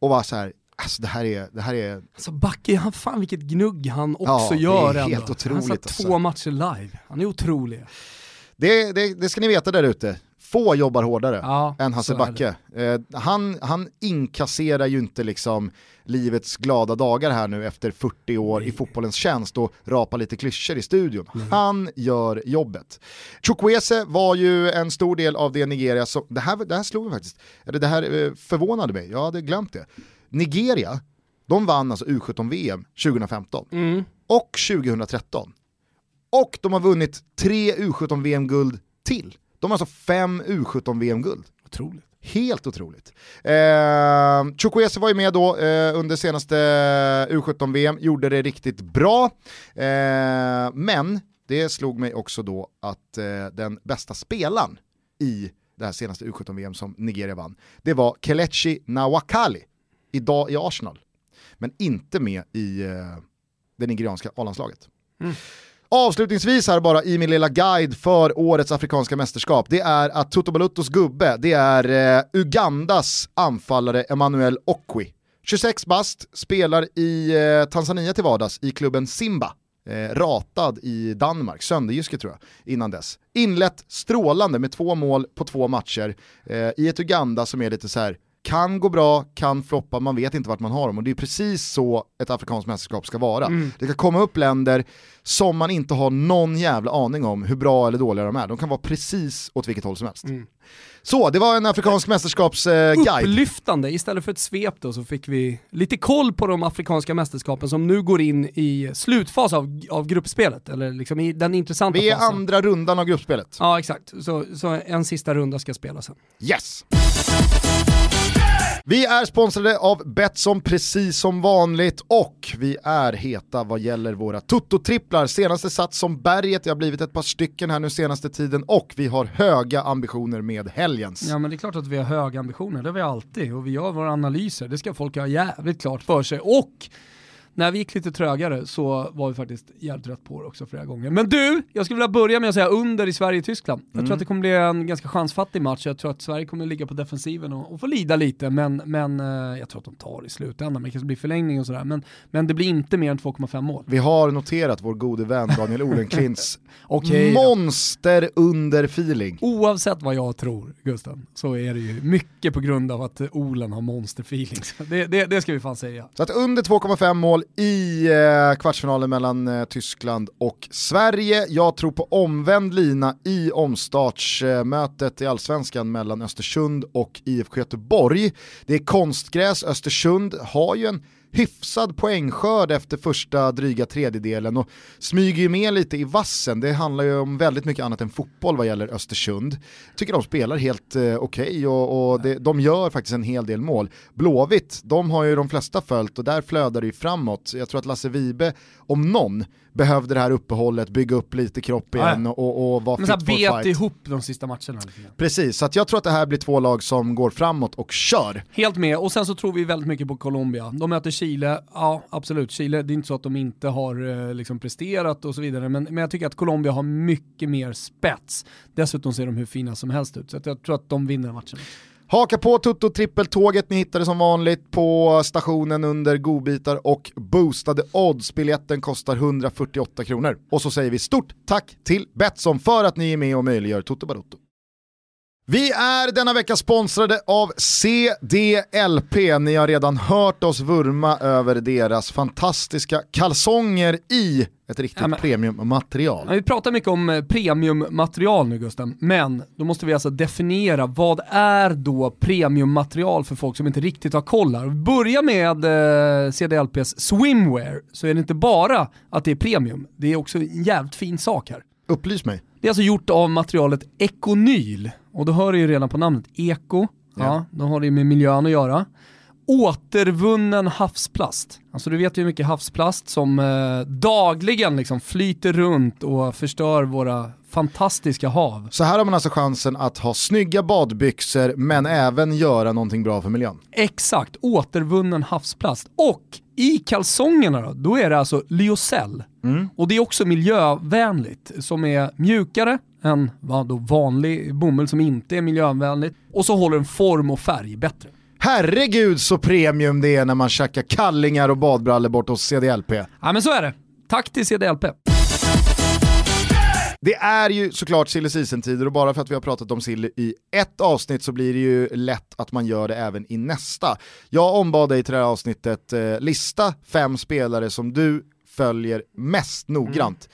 [0.00, 3.20] och var så här, alltså det här är, det här är Alltså Backe, han, fan
[3.20, 5.32] vilket gnugg han också Ja, det är gör helt ändå.
[5.32, 6.02] otroligt, Han har alltså.
[6.02, 6.98] två matcher live.
[7.08, 7.84] Han är otrolig.
[8.56, 10.20] Det, det, det ska ni veta där ute.
[10.52, 12.56] Få jobbar hårdare Ja, än Hasse Backe.
[12.76, 15.70] Eh, han, han inkasserar ju inte liksom
[16.04, 20.76] livets glada dagar här nu efter 40 år i fotbollens tjänst och rapar lite klyschor
[20.78, 21.26] i studion.
[21.50, 23.00] Han gör jobbet.
[23.42, 27.04] Chukwueze var ju en stor del av det Nigeria som, det här, det här slog
[27.04, 29.86] mig faktiskt, eller det här eh, förvånade mig, jag hade glömt det.
[30.28, 31.00] Nigeria,
[31.46, 34.04] de vann alltså U17-VM 2015 Mm.
[34.26, 35.52] och 2013.
[36.32, 39.36] Och de har vunnit tre U17-VM-guld till.
[39.62, 41.44] De har alltså fem U17-VM-guld.
[41.64, 42.04] Otroligt.
[42.20, 43.12] Helt otroligt.
[43.44, 46.54] Eh, Chukwueze var ju med då eh, under senaste
[47.30, 49.24] U17-VM, gjorde det riktigt bra.
[49.74, 54.78] Eh, men det slog mig också då att eh, den bästa spelaren
[55.20, 59.64] i det här senaste U17-VM som Nigeria vann, det var Kelechi Nawakali,
[60.12, 60.98] idag i Arsenal.
[61.58, 63.16] Men inte med i eh,
[63.76, 64.88] det nigerianska A-landslaget.
[65.94, 70.52] Avslutningsvis här bara i min lilla guide för årets afrikanska mästerskap, det är att Toto
[70.52, 75.12] Baluttos gubbe, det är eh, Ugandas anfallare Emmanuel Okwi.
[75.42, 79.52] 26 bast, spelar i eh, Tanzania till vardags i klubben Simba.
[79.88, 83.18] Eh, ratad i Danmark, sönderjyske tror jag, innan dess.
[83.34, 86.16] Inlett strålande med två mål på två matcher
[86.46, 90.16] eh, i ett Uganda som är lite så här kan gå bra, kan floppa, man
[90.16, 93.18] vet inte vart man har dem och det är precis så ett afrikanskt mästerskap ska
[93.18, 93.46] vara.
[93.46, 93.72] Mm.
[93.78, 94.84] Det kan komma upp länder
[95.22, 98.46] som man inte har någon jävla aning om hur bra eller dåliga de är.
[98.48, 100.24] De kan vara precis åt vilket håll som helst.
[100.24, 100.46] Mm.
[101.02, 102.98] Så, det var en afrikansk mästerskapsguide.
[103.08, 107.14] Eh, Upplyftande, istället för ett svep då så fick vi lite koll på de afrikanska
[107.14, 111.98] mästerskapen som nu går in i slutfas av, av gruppspelet, eller liksom i den intressanta
[112.00, 112.36] Vi är fasen.
[112.36, 113.56] andra rundan av gruppspelet.
[113.60, 116.16] Ja exakt, så, så en sista runda ska spelas sen.
[116.40, 116.84] Yes!
[118.84, 124.40] Vi är sponsrade av Betsson precis som vanligt och vi är heta vad gäller våra
[124.40, 125.26] Toto-tripplar.
[125.26, 128.94] Senaste sats som berget, det har blivit ett par stycken här nu senaste tiden och
[128.96, 131.28] vi har höga ambitioner med helgens.
[131.28, 133.66] Ja men det är klart att vi har höga ambitioner, det har vi alltid och
[133.66, 136.40] vi gör våra analyser, det ska folk ha jävligt klart för sig.
[136.40, 136.88] Och
[137.54, 140.84] när vi gick lite trögare så var vi faktiskt jävligt rätt på det också flera
[140.84, 141.10] gånger.
[141.10, 143.82] Men du, jag skulle vilja börja med att säga under i Sverige-Tyskland.
[143.84, 144.12] Jag tror Mm.
[144.12, 145.86] att det kommer bli en ganska chansfattig match.
[145.86, 149.20] Jag tror att Sverige kommer ligga på defensiven och, och få lida lite, men, men
[149.20, 150.72] eh, jag tror att de tar i slutändan.
[150.72, 151.84] Men det kanske blir förlängning och sådär.
[151.84, 153.84] Men, men det blir inte mer än 2,5 mål.
[153.86, 157.02] Vi har noterat vår gode vän Daniel Olenklints då.
[157.34, 159.38] monster under feeling.
[159.40, 163.72] Oavsett vad jag tror, Gusten, så är det ju mycket på grund av att Olen
[163.72, 164.74] har monsterfeelings.
[164.90, 166.08] Det, det, det ska vi fan säga.
[166.14, 171.46] Så att under 2,5 mål i eh, kvartsfinalen mellan eh, Tyskland och Sverige.
[171.48, 178.32] Jag tror på omvänd lina i omstartsmötet i allsvenskan mellan Östersund och IFK Göteborg.
[178.66, 181.02] Det är konstgräs, Östersund har ju en
[181.32, 184.68] hyfsad poängskörd efter första dryga tredjedelen och
[184.98, 186.60] smyger ju med lite i vassen.
[186.60, 189.56] Det handlar ju om väldigt mycket annat än fotboll vad gäller Östersund.
[189.96, 193.60] Tycker de spelar helt eh, okej och, och det, de gör faktiskt en hel del
[193.60, 193.90] mål.
[194.14, 197.52] Blåvitt, de har ju de flesta följt och där flödar det ju framåt.
[197.54, 201.94] Jag tror att Lasse Vibe, om någon, behövde det här uppehållet, bygga upp lite kropp
[201.94, 203.76] igen och, och vara Men fit for här bet fight.
[203.76, 204.80] ihop de sista matcherna.
[205.16, 207.92] Precis, så att jag tror att det här blir två lag som går framåt och
[207.92, 208.44] kör.
[208.50, 210.70] Helt med, och sen så tror vi väldigt mycket på Colombia.
[210.74, 214.34] De möter Chile, ja absolut, Chile, det är inte så att de inte har eh,
[214.34, 218.44] liksom presterat och så vidare, men, men jag tycker att Colombia har mycket mer spets.
[218.74, 221.32] Dessutom ser de hur fina som helst ut, så att jag tror att de vinner
[221.32, 221.58] matchen.
[222.12, 227.82] Haka på Toto trippeltåget, ni hittar det som vanligt på stationen under godbitar och boostade
[227.92, 228.34] odds.
[228.34, 230.38] Biljetten kostar 148 kronor.
[230.50, 233.82] Och så säger vi stort tack till Betsson för att ni är med och möjliggör
[233.82, 234.38] Toto Balotto.
[235.46, 239.14] Vi är denna vecka sponsrade av CDLP.
[239.40, 246.26] Ni har redan hört oss vurma över deras fantastiska kalsonger i ett riktigt Ja, premiummaterial.
[246.28, 250.86] Ja, vi pratar mycket om eh, premiummaterial nu Gusten, men då måste vi alltså definiera
[250.86, 254.68] vad är då premiummaterial för folk som inte riktigt har koll här.
[254.68, 260.12] Börja med eh, CDLPs swimwear, så är det inte bara att det är premium, det
[260.12, 261.62] är också en jävligt fin sak här.
[261.88, 262.42] Upplys mig.
[262.60, 266.24] Det är alltså gjort av materialet ekonyl, och då hör du ju redan på namnet
[266.34, 267.24] eko, ja.
[267.24, 267.44] Ja.
[267.50, 268.86] då har det ju med miljön att göra.
[269.46, 271.60] Återvunnen havsplast.
[271.72, 276.84] Alltså du vet ju hur mycket havsplast som eh, dagligen liksom flyter runt och förstör
[276.84, 278.68] våra fantastiska hav.
[278.70, 283.22] Så här har man alltså chansen att ha snygga badbyxor men även göra någonting bra
[283.22, 283.58] för miljön.
[283.72, 285.88] Exakt, återvunnen havsplast.
[285.96, 286.22] Och
[286.56, 289.24] i kalsongerna då, då är det alltså lyocell.
[289.76, 295.36] Och det är också miljövänligt, som är mjukare än vad då vanlig bomull som inte
[295.36, 296.14] är miljövänligt.
[296.32, 298.08] Och så håller den form och färg bättre.
[298.38, 302.92] Herregud så premium det är när man käkar kallingar och badbrallor bort hos CDLP.
[303.20, 303.74] Ja men så är det.
[304.08, 304.84] Tack till CDLP.
[307.04, 310.10] Det är ju såklart silly season-tider och bara för att vi har pratat om silly
[310.16, 313.96] i ett avsnitt så blir det ju lätt att man gör det även i nästa.
[314.30, 319.68] Jag ombad dig till det här avsnittet eh, lista fem spelare som du följer mest
[319.68, 320.28] noggrant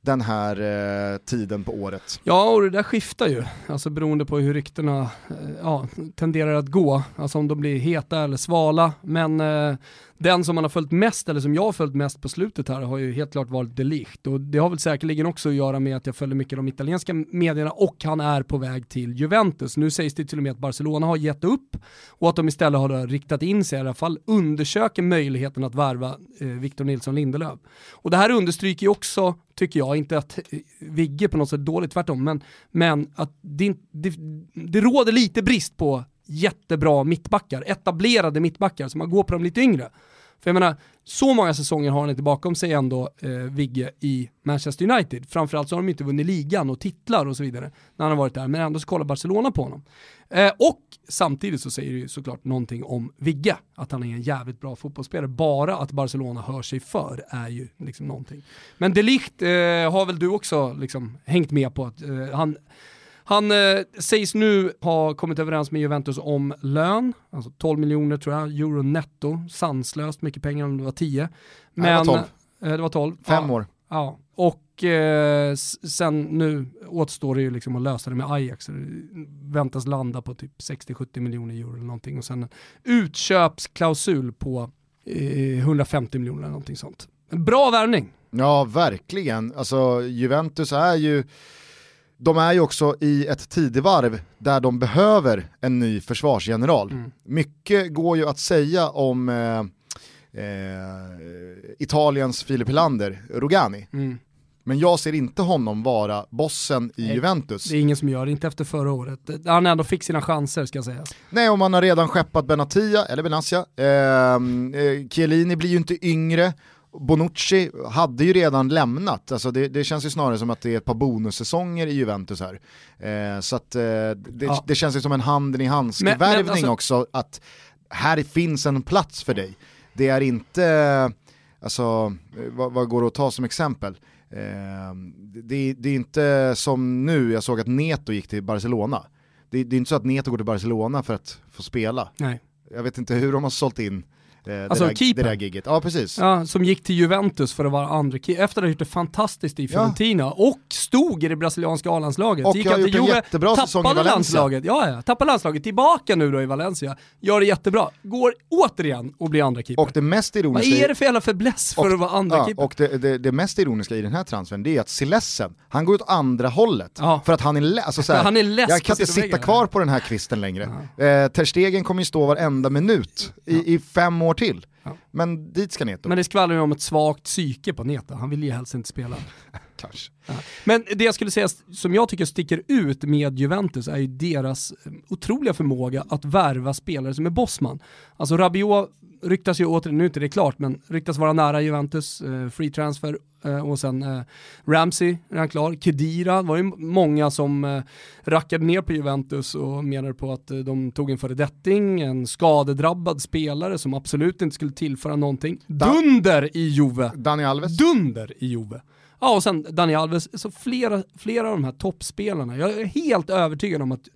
[0.00, 0.60] den här
[1.12, 2.20] eh, tiden på året.
[2.22, 6.66] Ja, och det där skiftar ju, alltså beroende på hur ryktena eh, ja, tenderar att
[6.66, 7.02] gå.
[7.16, 8.92] Alltså om de blir heta eller svala.
[9.02, 9.76] Men eh,
[10.18, 12.80] den som man har följt mest, eller som jag har följt mest på slutet här,
[12.80, 15.96] har ju helt klart varit de Och det har väl säkerligen också att göra med
[15.96, 19.76] att jag följer mycket de italienska medierna och han är på väg till Juventus.
[19.76, 21.76] Nu sägs det till och med att Barcelona har gett upp
[22.08, 26.16] och att de istället har riktat in sig, i alla fall undersöker möjligheten att värva
[26.40, 27.58] eh, Victor Nilsson Lindelöf.
[27.92, 31.64] Och det här understryker ju också, tycker jag, inte att eh, Vigge på något sätt
[31.64, 34.14] dåligt, tvärtom, men, men att det, det,
[34.54, 39.60] det råder lite brist på jättebra mittbackar, etablerade mittbackar, så man går på de lite
[39.60, 39.90] yngre.
[40.40, 44.30] För jag menar, så många säsonger har han inte bakom sig ändå, eh, Vigge, i
[44.42, 45.28] Manchester United.
[45.28, 48.16] Framförallt så har de inte vunnit ligan och titlar och så vidare när han har
[48.16, 49.84] varit där, men ändå så kollar Barcelona på honom.
[50.30, 54.22] Eh, och samtidigt så säger det ju såklart någonting om Vigge, att han är en
[54.22, 55.28] jävligt bra fotbollsspelare.
[55.28, 58.42] Bara att Barcelona hör sig för är ju liksom någonting.
[58.78, 59.48] Men Delicht eh,
[59.92, 62.56] har väl du också liksom hängt med på att eh, han
[63.28, 68.34] han eh, sägs nu ha kommit överens med Juventus om lön, alltså 12 miljoner tror
[68.34, 71.28] jag, euro netto, sanslöst mycket pengar om det var 10.
[71.74, 72.18] Men, det var 12.
[72.62, 73.16] Eh, det var 12.
[73.24, 73.54] Fem ja.
[73.54, 73.66] år.
[73.90, 75.54] Ja, och eh,
[75.88, 78.66] sen nu återstår det ju liksom att lösa det med Ajax.
[78.66, 78.72] Det
[79.42, 82.48] väntas landa på typ 60-70 miljoner euro eller någonting och sen en
[82.84, 84.70] utköpsklausul på
[85.06, 87.08] eh, 150 miljoner eller någonting sånt.
[87.30, 88.12] En bra värvning.
[88.30, 89.52] Ja, verkligen.
[89.56, 91.24] Alltså Juventus är ju
[92.18, 96.90] de är ju också i ett tidevarv där de behöver en ny försvarsgeneral.
[96.90, 97.10] Mm.
[97.24, 99.58] Mycket går ju att säga om eh,
[100.42, 100.46] eh,
[101.78, 103.88] Italiens Filip Helander, Rogani.
[103.92, 104.18] Mm.
[104.68, 107.64] Men jag ser inte honom vara bossen i Nej, Juventus.
[107.64, 109.20] Det är ingen som gör det, inte efter förra året.
[109.44, 111.14] Han ändå fick sina chanser ska sägas.
[111.30, 113.66] Nej, och man har redan skeppat Benatia, eller Benassia.
[113.76, 116.52] Ehm, eh, Chiellini blir ju inte yngre
[117.00, 120.76] Bonucci hade ju redan lämnat, alltså det, det, känns ju snarare som att det är
[120.76, 122.60] ett par bonussäsonger i Juventus här.
[122.98, 124.64] Eh, så att, eh, det, ja.
[124.66, 126.68] det, känns ju som en handen i handske-värvning alltså...
[126.68, 127.40] också, att
[127.90, 129.56] här finns en plats för dig.
[129.92, 131.12] Det är inte,
[131.60, 132.14] alltså,
[132.50, 133.96] vad, vad går det att ta som exempel?
[134.30, 134.94] Eh,
[135.42, 139.06] det, det, är inte som nu, jag såg att Neto gick till Barcelona.
[139.50, 142.08] Det, det är inte så att Neto går till Barcelona för att få spela.
[142.18, 142.40] Nej.
[142.70, 144.04] Jag vet inte hur de har sålt in
[144.46, 145.66] det, alltså det, där, det där gigget.
[145.66, 146.18] Ja, precis.
[146.18, 148.84] Ja, som gick till Juventus för att vara andra keeper, efter att ha gjort det
[148.84, 150.34] fantastiskt i Fiorentina ja.
[150.36, 152.46] och stod i det brasilianska A-landslaget.
[152.46, 154.12] Och gick har gjort en jättebra säsong i Valencia.
[154.12, 154.64] Landslaget.
[154.64, 159.30] Ja, ja, tappade landslaget, tillbaka nu då i Valencia, gör det jättebra, går återigen och
[159.30, 159.82] blir andra keeper.
[159.82, 160.70] Och det mest ironiska...
[160.70, 162.62] Vad är det för jävla fäbless för och, att vara andra ja, keeper?
[162.62, 165.84] Och det, det, det, mest ironiska i den här transfern, det är att Silessen, han
[165.84, 166.92] går åt andra hållet.
[166.98, 167.22] Ja.
[167.24, 169.78] För att han är, alltså såhär, han är less jag kan inte sitta kvar på
[169.78, 170.70] den här kvisten längre.
[170.96, 171.04] Ja.
[171.04, 174.66] Eh, Ter Stegen kommer ju stå varenda minut i, i fem år till.
[174.82, 174.96] Ja.
[175.10, 176.08] Men dit ska Neto.
[176.08, 178.88] Men det skvallrar ju om ett svagt psyke på Neto, han vill ju helst inte
[178.88, 179.16] spela.
[179.76, 180.12] Kanske.
[180.26, 180.34] Ja.
[180.64, 184.72] Men det jag skulle säga som jag tycker sticker ut med Juventus är ju deras
[184.72, 187.78] eh, otroliga förmåga att värva spelare som är bossman.
[188.16, 188.90] Alltså Rabiot
[189.22, 192.70] ryktas ju återigen, nu är inte det klart, men ryktas vara nära Juventus, eh, free
[192.70, 194.20] transfer eh, och sen eh,
[194.66, 195.74] Ramsey han klar.
[195.74, 197.82] Kedira var ju många som eh,
[198.24, 203.22] rackade ner på Juventus och menade på att eh, de tog en föredetting, en skadedrabbad
[203.22, 205.58] spelare som absolut inte skulle tillföra någonting.
[205.66, 207.12] Dunder i Juve!
[207.14, 207.76] Dani Alves.
[207.76, 208.80] Dunder i Juve.
[209.20, 213.30] Ja, och sen Dani Alves, så flera, flera av de här toppspelarna, jag är helt
[213.30, 214.08] övertygad om att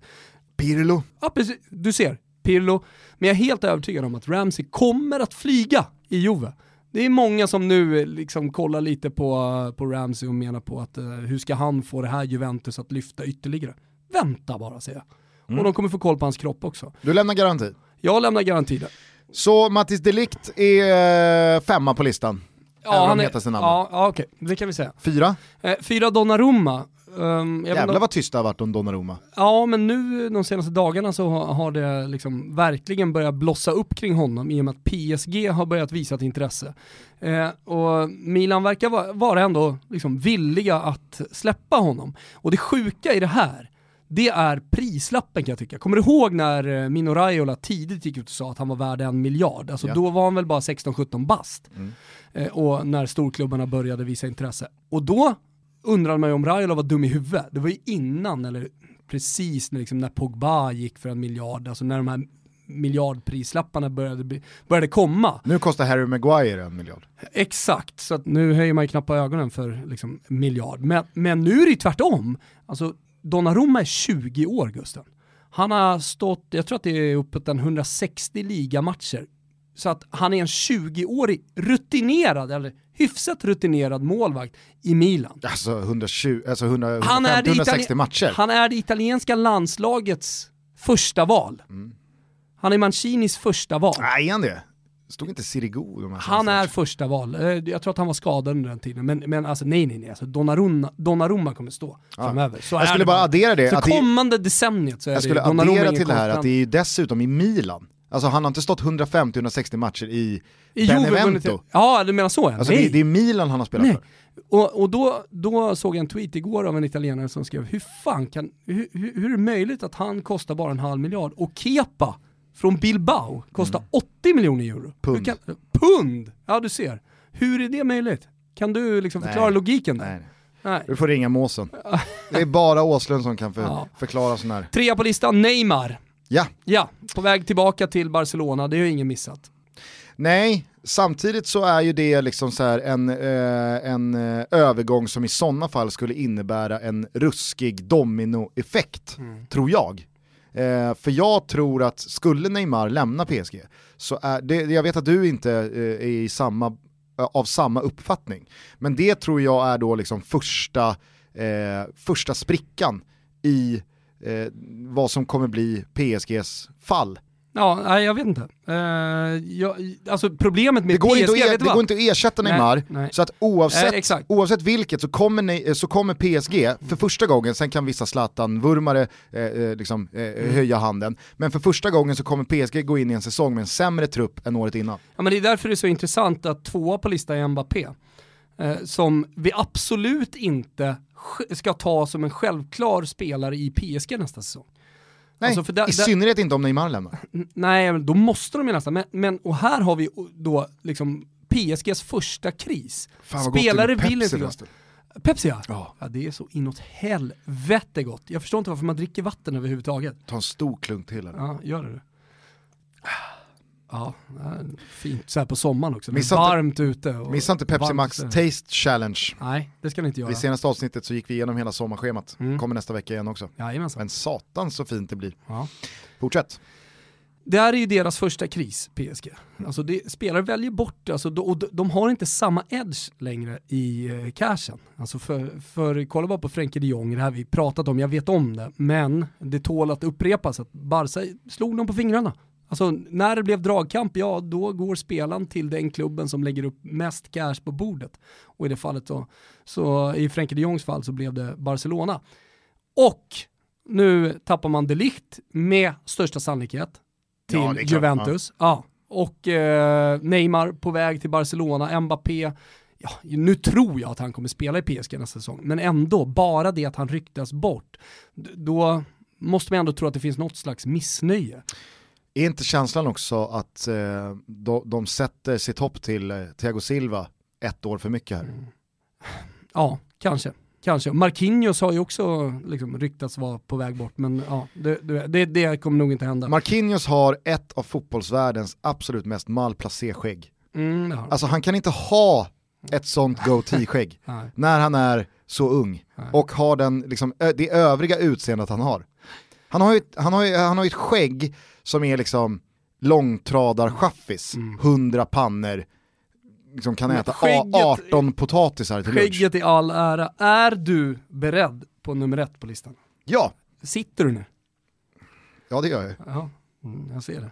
[0.57, 1.03] Pirlo.
[1.21, 1.57] Ja, precis.
[1.69, 2.83] Du ser, Pirlo.
[3.17, 6.53] Men jag är helt övertygad om att Ramsey kommer att flyga i Juve.
[6.91, 10.97] Det är många som nu liksom kollar lite på, på Ramsey och menar på att
[10.97, 13.73] uh, hur ska han få det här Juventus att lyfta ytterligare?
[14.13, 15.05] Vänta bara säger jag.
[15.49, 15.59] Mm.
[15.59, 16.93] Och de kommer få koll på hans kropp också.
[17.01, 17.73] Du lämnar garanti?
[18.01, 18.89] Jag lämnar garanti där.
[19.31, 22.41] Så Mattis Delikt är eh, femma på listan?
[22.83, 24.93] Ja, han är, ja, ja okej, det kan vi säga.
[24.99, 25.35] Fyra?
[25.61, 26.85] Eh, fyra Donnarumma.
[27.15, 29.17] Um, Jävlar vad tyst det har varit om Donnarumma.
[29.35, 34.13] Ja, men nu de senaste dagarna så har det liksom verkligen börjat blossa upp kring
[34.13, 36.73] honom i och med att PSG har börjat visa ett intresse.
[37.19, 42.15] Eh, och Milan verkar vara, vara ändå liksom villiga att släppa honom.
[42.33, 43.69] Och det sjuka i det här,
[44.07, 45.77] det är prislappen kan jag tycka.
[45.77, 48.75] Kommer du ihåg när eh, Mino Raiola tidigt gick ut och sa att han var
[48.75, 49.71] värd en miljard?
[49.71, 49.93] Alltså ja.
[49.93, 51.69] då var han väl bara 16-17 bast.
[51.75, 51.91] Mm.
[52.33, 54.67] Eh, och när storklubbarna började visa intresse.
[54.89, 55.35] Och då
[55.83, 57.45] undrade man ju om Raiola var dum i huvudet.
[57.51, 58.69] Det var ju innan, eller
[59.07, 62.21] precis när, liksom, när Pogba gick för en miljard, alltså när de här
[62.65, 65.41] miljardprislapparna började, började komma.
[65.43, 67.05] Nu kostar Harry Maguire en miljard.
[67.33, 70.79] Exakt, så att nu höjer man ju knappt ögonen för liksom, miljard.
[70.81, 72.37] Men, men nu är det ju tvärtom.
[72.65, 75.03] Alltså, Donnarumma är 20 år Gusten.
[75.49, 79.25] Han har stått, jag tror att det är uppåt en 160 ligamatcher.
[79.75, 85.39] Så att han är en 20-årig rutinerad, eller hyfsat rutinerad målvakt i Milan.
[85.43, 88.31] Alltså 120, alltså 100, han 150, 160 matcher.
[88.35, 90.47] Han är det italienska landslagets
[90.77, 91.61] första val.
[91.69, 91.91] Mm.
[92.61, 93.95] Han är Mancinis första val.
[93.99, 94.63] Nej, är han det?
[95.09, 97.35] Stod inte Sirigu de Han är första val.
[97.35, 99.05] Eh, jag tror att han var skadad under den tiden.
[99.05, 102.23] Men, men alltså nej nej nej, alltså Donnarumma, Donnarumma kommer stå ja.
[102.23, 102.61] framöver.
[102.61, 103.69] Så jag skulle bara addera det.
[103.69, 106.49] Så kommande det, decenniet så är jag det skulle addera till det här att det
[106.49, 107.87] är ju dessutom i Milan.
[108.11, 110.41] Alltså han har inte stått 150-160 matcher i,
[110.73, 111.61] I Benevento.
[111.71, 112.57] Ja, du menar så ja.
[112.57, 113.95] Alltså det, det, är Milan han har spelat Nej.
[113.95, 114.03] för.
[114.49, 117.81] Och, och då, då såg jag en tweet igår av en italienare som skrev, hur
[118.03, 121.33] fan kan, hur, hur, hur är det möjligt att han kostar bara en halv miljard
[121.35, 122.15] och Kepa
[122.55, 123.89] från Bilbao kostar mm.
[123.91, 124.93] 80 miljoner euro?
[125.01, 125.25] Pund.
[125.25, 125.37] Kan,
[125.71, 126.31] pund!
[126.45, 127.01] Ja du ser.
[127.31, 128.27] Hur är det möjligt?
[128.55, 129.53] Kan du liksom förklara Nej.
[129.53, 130.05] logiken där?
[130.05, 130.21] Nej.
[130.61, 130.81] Nej.
[130.87, 131.69] Du får ringa Måsen.
[132.29, 133.87] Det är bara Åslund som kan för, Ja.
[133.97, 134.67] förklara sån här.
[134.71, 135.99] Trea på listan, Neymar.
[136.33, 139.51] Ja, Ja, på väg tillbaka till Barcelona, det har ju ingen missat.
[140.15, 145.27] nej, samtidigt så är ju det liksom så en, eh, en eh, övergång som i
[145.27, 149.17] sådana fall skulle innebära en ruskig dominoeffekt,
[149.49, 150.07] tror jag.
[150.53, 153.61] Eh, för jag tror att skulle Neymar lämna PSG,
[153.97, 156.77] så är det, jag vet att du inte eh, är i samma,
[157.19, 160.89] eh, av samma uppfattning, men det tror jag är då liksom första,
[161.33, 163.01] eh, första sprickan
[163.43, 163.81] i
[164.23, 164.47] eh,
[164.87, 167.19] vad som kommer bli PSGs fall.
[167.53, 168.47] Ja, nej jag vet inte.
[168.67, 168.75] Eh,
[169.57, 169.75] jag,
[170.09, 171.73] alltså problemet med Det går, PSG, inte att, det vad?
[171.73, 173.09] går inte att ersätta Nej, Neymar, nej.
[173.11, 177.55] så att oavsett, Nej, oavsett vilket så kommer, ni, så kommer PSG för första gången,
[177.55, 180.53] sen kan vissa Zlatan-vurmare eh, eh, liksom, eh, Mm.
[180.53, 183.61] höja handen, men för första gången så kommer PSG gå in i en säsong med
[183.61, 184.99] en sämre trupp än året innan.
[185.15, 187.87] Ja, men det är därför det är så intressant att tvåa på listan är Mbappé.
[188.61, 194.41] Eh, som vi absolut inte sk- ska ta som en självklar spelare i PSG nästa
[194.41, 194.65] säsong.
[195.37, 197.17] Nej, Alltså, där- i där- synnerhet inte om Neymar lämnar.
[197.53, 198.93] Nej, då måste de ju nästan.
[198.93, 203.09] Men, men, och här har vi då liksom PSGs första kris.
[203.21, 204.65] Fan vad Spelare vill inte.
[205.23, 205.61] Pepsi ja.
[205.67, 205.95] Ja.
[205.99, 206.07] ja.
[206.07, 208.23] det är så inåt helvete gott.
[208.27, 210.15] Jag förstår inte varför man dricker vatten överhuvudtaget.
[210.25, 211.33] Ta en stor klunk till här.
[211.37, 212.01] Ja, gör det du.
[213.91, 214.13] Ja,
[214.91, 216.11] fint så här på sommaren också.
[216.11, 217.09] Missa inte- varmt ute.
[217.15, 218.43] och Missa inte Pepsi Max ute.
[218.43, 219.19] Taste Challenge.
[219.39, 220.31] Nej, det ska ni inte göra.
[220.31, 222.59] I senaste avsnittet så gick vi igenom hela sommarschemat, Mm.
[222.59, 223.49] kommer nästa vecka igen också.
[223.55, 223.99] Jajamensan.
[223.99, 225.33] Men satan så fint det blir.
[225.47, 225.67] Ja.
[226.19, 226.59] Fortsätt.
[227.43, 229.29] Det här är ju deras första kris, PSG.
[229.65, 233.59] Alltså det, spelare väljer bort, alltså, de, och de, de har inte samma edge längre
[233.67, 234.77] i eh, cashen.
[234.95, 238.07] Alltså för, för kolla bara på Frenkie de Jong, det här vi pratat om, jag
[238.07, 242.33] vet om det, men det tål att upprepas att Barca slog dem på fingrarna.
[242.71, 246.77] Alltså när det blev dragkamp, ja då går spelaren till den klubben som lägger upp
[246.81, 248.19] mest cash på bordet.
[248.43, 249.27] Och i det fallet så,
[249.63, 252.21] så i Frenkie de Jongs fall så blev det Barcelona.
[252.95, 253.27] Och
[253.85, 257.01] nu tappar man de Ligt med största sannolikhet
[257.47, 258.53] till Ja, klart, Juventus.
[258.57, 258.83] Ja.
[259.07, 262.51] Och eh, Neymar på väg till Barcelona, Mbappé,
[262.97, 266.71] ja, nu tror jag att han kommer spela i PSG nästa säsong, men ändå, bara
[266.71, 267.97] det att han ryktas bort,
[268.55, 269.03] då
[269.37, 271.63] måste man ändå tro att det finns något slags missnöje.
[272.33, 277.27] Är inte känslan också att eh, de, de sätter sitt hopp till eh, Thiago Silva
[277.65, 278.43] ett år för mycket här?
[278.43, 278.65] Mm.
[279.73, 280.51] Ja, kanske.
[280.83, 281.11] Kanske.
[281.11, 285.77] Marquinhos har ju också liksom, ryktats vara på väg bort, men ja, det, det, det,
[285.77, 286.47] kommer nog inte hända.
[286.47, 290.51] Marquinhos har ett av fotbollsvärldens absolut mest malplacé-skägg.
[290.75, 291.17] Mm.
[291.29, 292.47] Alltså han kan inte ha
[292.91, 294.51] ett sånt goatee-skägg Nej.
[294.55, 299.05] när han är så ung och har den, liksom, det övriga utseendet han har.
[299.69, 301.55] Han har ju, han har ju, han har ju ett skägg
[301.91, 302.61] som är liksom
[303.01, 304.79] långtradarchaffis, Mm.
[304.79, 305.85] 100 pannor,
[306.75, 309.23] liksom kan äta skägget- 18 potatisar till lunch.
[309.33, 312.95] Skägget i all ära, är du beredd på nummer ett på listan?
[313.25, 314.45] Ja, Sitter du nu?
[315.69, 316.13] ja det gör jag.
[316.25, 316.49] Ja,
[316.83, 317.51] mm, jag ser det.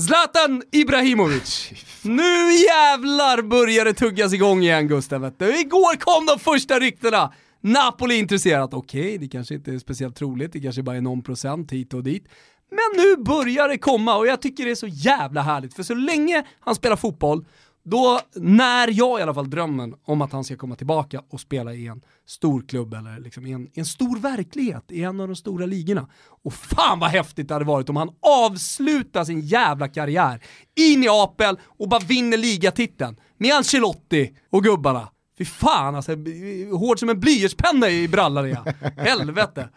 [0.00, 1.70] Zlatan Ibrahimovic!
[2.02, 5.24] Nu jävlar börjar det tuggas igång igen Gustav.
[5.24, 7.32] Igår kom de första ryktena!
[7.60, 11.22] Napoli är intresserat, okej det kanske inte är speciellt troligt, det kanske bara är någon
[11.22, 12.28] procent hit och dit.
[12.74, 15.94] Men nu börjar det komma och jag tycker det är så jävla härligt, för så
[15.94, 17.44] länge han spelar fotboll,
[17.84, 21.74] då när jag i alla fall drömmen om att han ska komma tillbaka och spela
[21.74, 25.28] i en stor klubb eller liksom i, en, i en stor verklighet, i en av
[25.28, 26.08] de stora ligorna.
[26.44, 28.10] Och fan vad häftigt det hade varit om han
[28.46, 30.42] avslutar sin jävla karriär
[30.74, 35.08] i Neapel och bara vinner ligatiteln med Ancelotti och gubbarna.
[35.38, 36.12] Fy fan alltså,
[36.72, 38.90] hård som en blyertspenna i brallan är jag.
[38.96, 39.68] Helvete.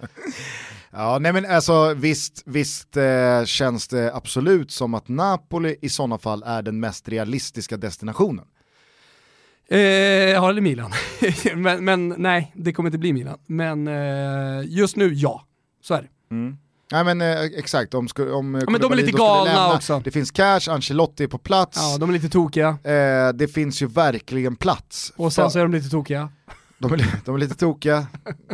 [0.91, 6.17] Ja, nej men alltså visst, visst eh, känns det absolut som att Napoli i sådana
[6.17, 8.45] fall är den mest realistiska destinationen.
[9.69, 10.91] Eh, ja, eller Milan.
[11.55, 13.37] men, men nej, det kommer inte bli Milan.
[13.45, 15.43] Men eh, just nu, ja.
[15.81, 16.07] Så är det.
[16.91, 20.01] Nej men eh, exakt, om, sku, om ja, men de är lite galna också.
[20.03, 22.67] Det finns cash, Ancelotti är på plats, Ja, de är lite tokiga.
[22.67, 25.13] eh, det finns ju verkligen plats.
[25.15, 26.29] Och sen För- så är de lite tokiga.
[26.79, 28.05] De, är, de är lite tokiga, eh,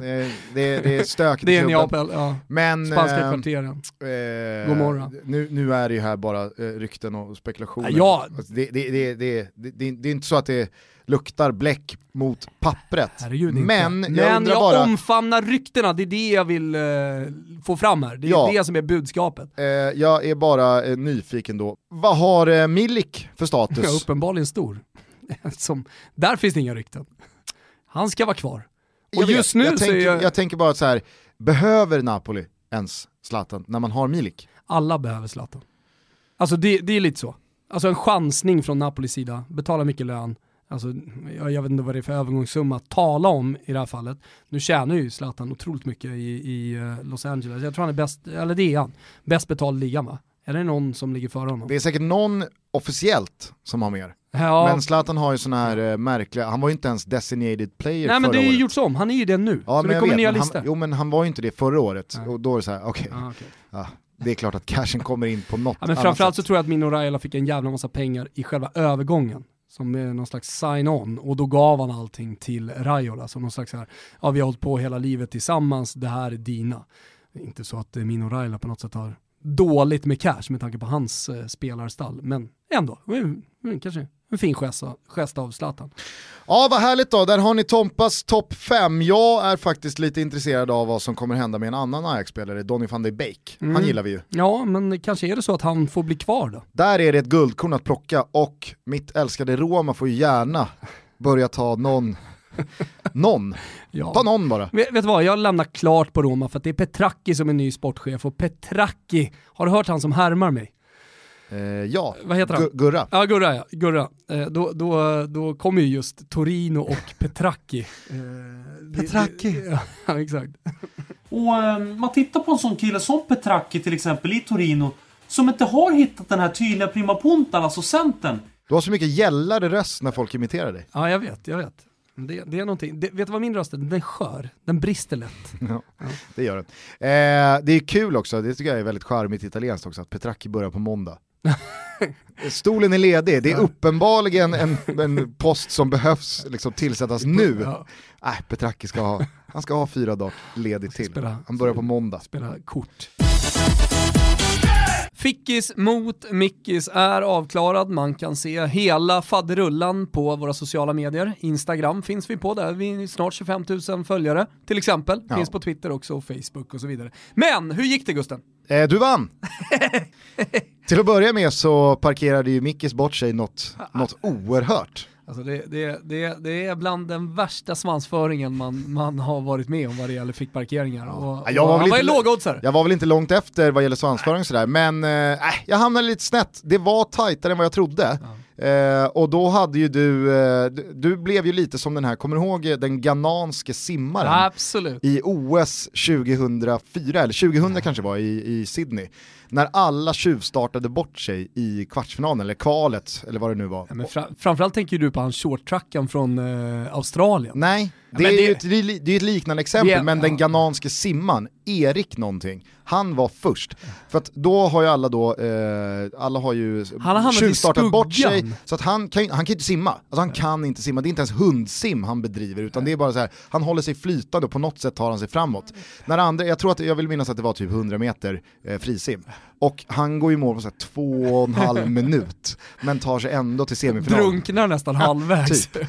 [0.02, 1.66] det, det är stökigt Det är.
[1.66, 2.36] Neapel, ja.
[2.48, 3.66] Men, Spanska eh, kvarteren.
[3.68, 5.20] eh, God morgon.
[5.24, 7.92] Nu, nu är det ju här bara eh, rykten och spekulationer.
[7.96, 8.28] Ja.
[8.38, 10.72] Alltså, det, det, det, det, det, det, det är inte så att det
[11.06, 13.12] luktar bläck mot pappret.
[13.54, 16.82] Men Men jag jag, bara, omfamnar ryktena, det är det jag vill eh,
[17.66, 18.18] få fram här.
[18.18, 18.50] Det är Ja.
[18.54, 19.50] det som är budskapet.
[19.60, 21.78] eh, jag är bara eh, nyfiken då.
[21.90, 24.04] Vad har eh, Milik för Ja, status?
[24.04, 24.80] uppenbarligen stor.
[25.58, 27.06] som, där finns det inga rykten.
[27.94, 28.68] Han ska vara kvar.
[29.10, 31.02] Jag Och vet, just nu jag så tänker, jag, jag tänker bara så här,
[31.38, 34.50] behöver Napoli ens Zlatan när man har Milik?
[34.66, 35.62] alla behöver Zlatan.
[36.38, 37.36] Alltså det, det är lite så.
[37.70, 40.36] Alltså en chansning från Napolis sida, betala mycket lön.
[40.68, 40.94] Alltså,
[41.38, 43.86] jag, jag vet inte vad det är för övergångssumma att tala om i det här
[43.86, 44.18] fallet.
[44.50, 47.64] Nu tjänar ju Zlatan otroligt mycket i, i eh, Los Angeles.
[47.64, 50.18] Jag tror han är bäst, eller det är han, bäst betald ligan va?
[50.46, 51.68] Är det någon som ligger före honom?
[51.68, 54.16] Det är säkert någon officiellt som har mer.
[54.38, 54.66] Ja.
[54.68, 58.08] Men Zlatan har ju sådana här eh, märkliga, han var ju inte ens designated player
[58.08, 59.64] Nej men förra det är ju gjorts om, han är ju det nu.
[59.68, 61.82] Ja, så det kommer nya men han, jo men han var ju inte det förra
[61.82, 62.28] året, Nej.
[62.28, 63.48] och då är det så här, okej, Ja, okej.
[63.70, 66.48] ja, det är klart att cashen kommer in på något Ja, men framförallt så sätt.
[66.48, 69.44] tror jag att Mino Raiola fick en jävla massa pengar i själva övergången.
[69.70, 73.28] Som är någon slags sign-on och då gav han allting till Raiola.
[73.28, 73.88] Som någon slags så här,
[74.22, 76.86] ja vi har hållit på hela livet tillsammans, det här är dina.
[77.34, 80.44] Det är inte så att eh, Mino Raiola på något sätt har dåligt med cash
[80.50, 82.20] med tanke på hans eh, spelarstall.
[82.22, 83.42] Men ändå, mm,
[83.82, 85.92] kanske en fin gest, gest av Zlatan.
[86.48, 89.02] Ja vad härligt då, där har ni Tompas topp 5.
[89.02, 92.88] Jag är faktiskt lite intresserad av vad som kommer hända med en annan Ajax-spelare, Donny
[92.88, 93.58] van de Beek.
[93.60, 93.84] Han Mm.
[93.86, 94.22] gillar vi ju.
[94.30, 96.64] Ja, men kanske är det så att han får bli kvar då.
[96.72, 100.68] Där är det ett guldkorn att plocka och mitt älskade Roma får ju gärna
[101.18, 102.16] börja ta någon,
[103.14, 103.56] någon,
[103.92, 104.14] Ja.
[104.14, 104.70] ta någon bara.
[104.74, 107.50] Vet, vet du vad, jag lämnar klart på Roma för att det är Petracchi som
[107.50, 110.72] är ny sportchef och Petracchi, har du hört han som härmar mig?
[111.54, 112.64] Eh, ja, Vad heter han?
[112.64, 113.08] Gu- Gurra.
[113.12, 113.66] Ja, Gurra ja.
[113.72, 114.10] Gurra.
[114.32, 117.80] Eh, då, då, då kommer ju just Torino och Petracchi.
[118.10, 119.64] Eh, Petracchi.
[120.06, 120.52] Ja, exakt.
[121.30, 124.92] Och eh, man tittar på en sån kille som Petracchi till exempel i Torino
[125.28, 128.40] som inte har hittat den här tydliga prima puntan, alltså centern.
[128.68, 130.88] Du har så mycket gällare röst när folk imiterar dig.
[130.94, 131.74] Ja, jag vet, jag vet.
[132.16, 133.00] Det, det är någonting.
[133.00, 133.78] Det, vet du vad min röst är?
[133.78, 134.50] Den är skör.
[134.66, 135.54] Den brister lätt.
[135.70, 135.82] Ja,
[136.36, 136.66] det gör den.
[137.00, 140.50] Eh, det är kul också, det tycker jag är väldigt charmigt italienskt också, att Petracchi
[140.50, 141.18] börjar på måndag.
[142.50, 147.62] Stolen är ledig, det är uppenbarligen en, en post som behövs liksom, tillsättas nu.
[147.64, 147.86] Ja,
[148.24, 151.28] Nej, Petracchi ska ha, han ska ha fyra dagar ledigt till.
[151.48, 152.20] Han börjar på måndag.
[152.20, 153.10] spela kort.
[155.14, 157.90] Fickis mot Mickis är avklarad.
[157.90, 161.34] Man kan se hela faderullan på våra sociala medier.
[161.40, 165.22] Instagram finns vi på, där vi är snart 25 000 följare till exempel.
[165.30, 165.36] Ja.
[165.36, 167.12] Finns på Twitter också och Facebook och så vidare.
[167.36, 168.42] Men hur gick det Gusten?
[168.68, 169.30] Eh, du vann!
[170.88, 175.08] Till att börja med så parkerade ju Mickis bort sig något, något oerhört.
[175.28, 179.90] Alltså det, det, det, det är bland den värsta svansföringen man, man har varit med
[179.90, 181.08] om vad det gäller fickparkeringar.
[181.08, 182.60] Och, Jag var och väl han var ju inte- lågoddsare.
[182.64, 186.08] Jag var väl inte långt efter vad gäller svansföring och sådär, men eh, jag hamnade
[186.08, 186.62] lite snett.
[186.64, 188.20] Det var tajtare än vad jag trodde.
[188.58, 192.16] Eh, och då hade ju du, eh, du, du blev ju lite som den här,
[192.16, 194.46] kommer du ihåg den ghananske simmaren?
[194.46, 195.00] Absolut.
[195.06, 199.08] i OS 2004, eller 2000 kanske var, i, i Sydney.
[199.54, 203.86] När alla tjuvstartade bort sig i kvartsfinalen, eller kvalet, eller vad det nu var.
[203.90, 207.54] Ja, men fra, framförallt tänker du på han shorttrackaren från eh, Australien.
[207.56, 210.90] Nej, det är, det- ju ett, det är ett liknande exempel, är- men den ghananske
[210.90, 213.76] simman, Erik någonting, han var först.
[214.10, 216.86] För att då har ju alla då, eh, alla har ju
[217.24, 219.92] Han tjuvstartat bort sig, så att han kan, han kan inte simma.
[219.92, 222.98] Alltså han kan inte simma, det är inte ens hundsim han bedriver, utan det är
[222.98, 225.74] bara så här, han håller sig flytande och på något sätt tar han sig framåt.
[226.06, 228.80] När andra, jag tror att, jag vill minnas att det var typ 100 meter eh,
[228.80, 229.24] frisim,
[229.66, 233.32] och han går i mål på så två och en halv minut, men tar sig
[233.32, 234.20] ändå till semifinal.
[234.22, 235.68] Drunknar nästan halvvägs.
[235.68, 235.84] Typ.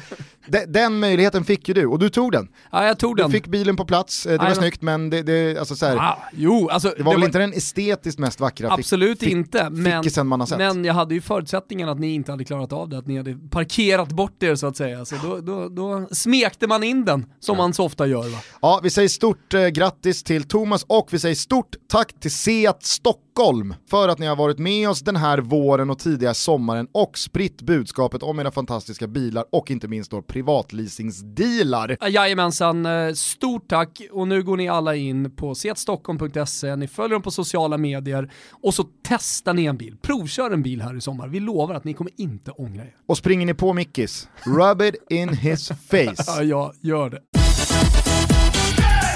[0.47, 2.47] De, den möjligheten fick ju du, och du tog den.
[2.71, 3.31] Ja, jag tog Du den.
[3.31, 6.17] fick bilen på plats, eh, det var snyggt men det, det, alltså så här, Ah,
[6.33, 10.39] jo, alltså, det var väl inte den estetiskt mest vackra Absolut fick- inte, men, man
[10.39, 10.57] har sett.
[10.57, 13.37] men jag hade ju förutsättningen att ni inte hade klarat av det, att ni hade
[13.49, 15.05] parkerat bort er så att säga.
[15.05, 18.37] Så då, då, då smekte man in den, som man så ofta gör va.
[18.61, 22.83] Ja, vi säger stort eh, grattis till Thomas och vi säger stort tack till Seat
[22.83, 27.17] Stockholm för att ni har varit med oss den här våren och tidiga sommaren och
[27.17, 31.97] spritt budskapet om era fantastiska bilar och inte minst då privatleasingsdealar.
[32.09, 37.21] Jajamensan, eh, stort tack och nu går ni alla in på setstockholm.se, ni följer dem
[37.21, 39.97] på sociala medier och så testar ni en bil.
[40.01, 42.95] Provkör en bil här i sommar, vi lovar att ni kommer inte ångra er.
[43.07, 45.75] Och springer ni på Mickis, rub it in his Ja,
[46.15, 46.43] face.
[46.43, 47.19] jag gör det.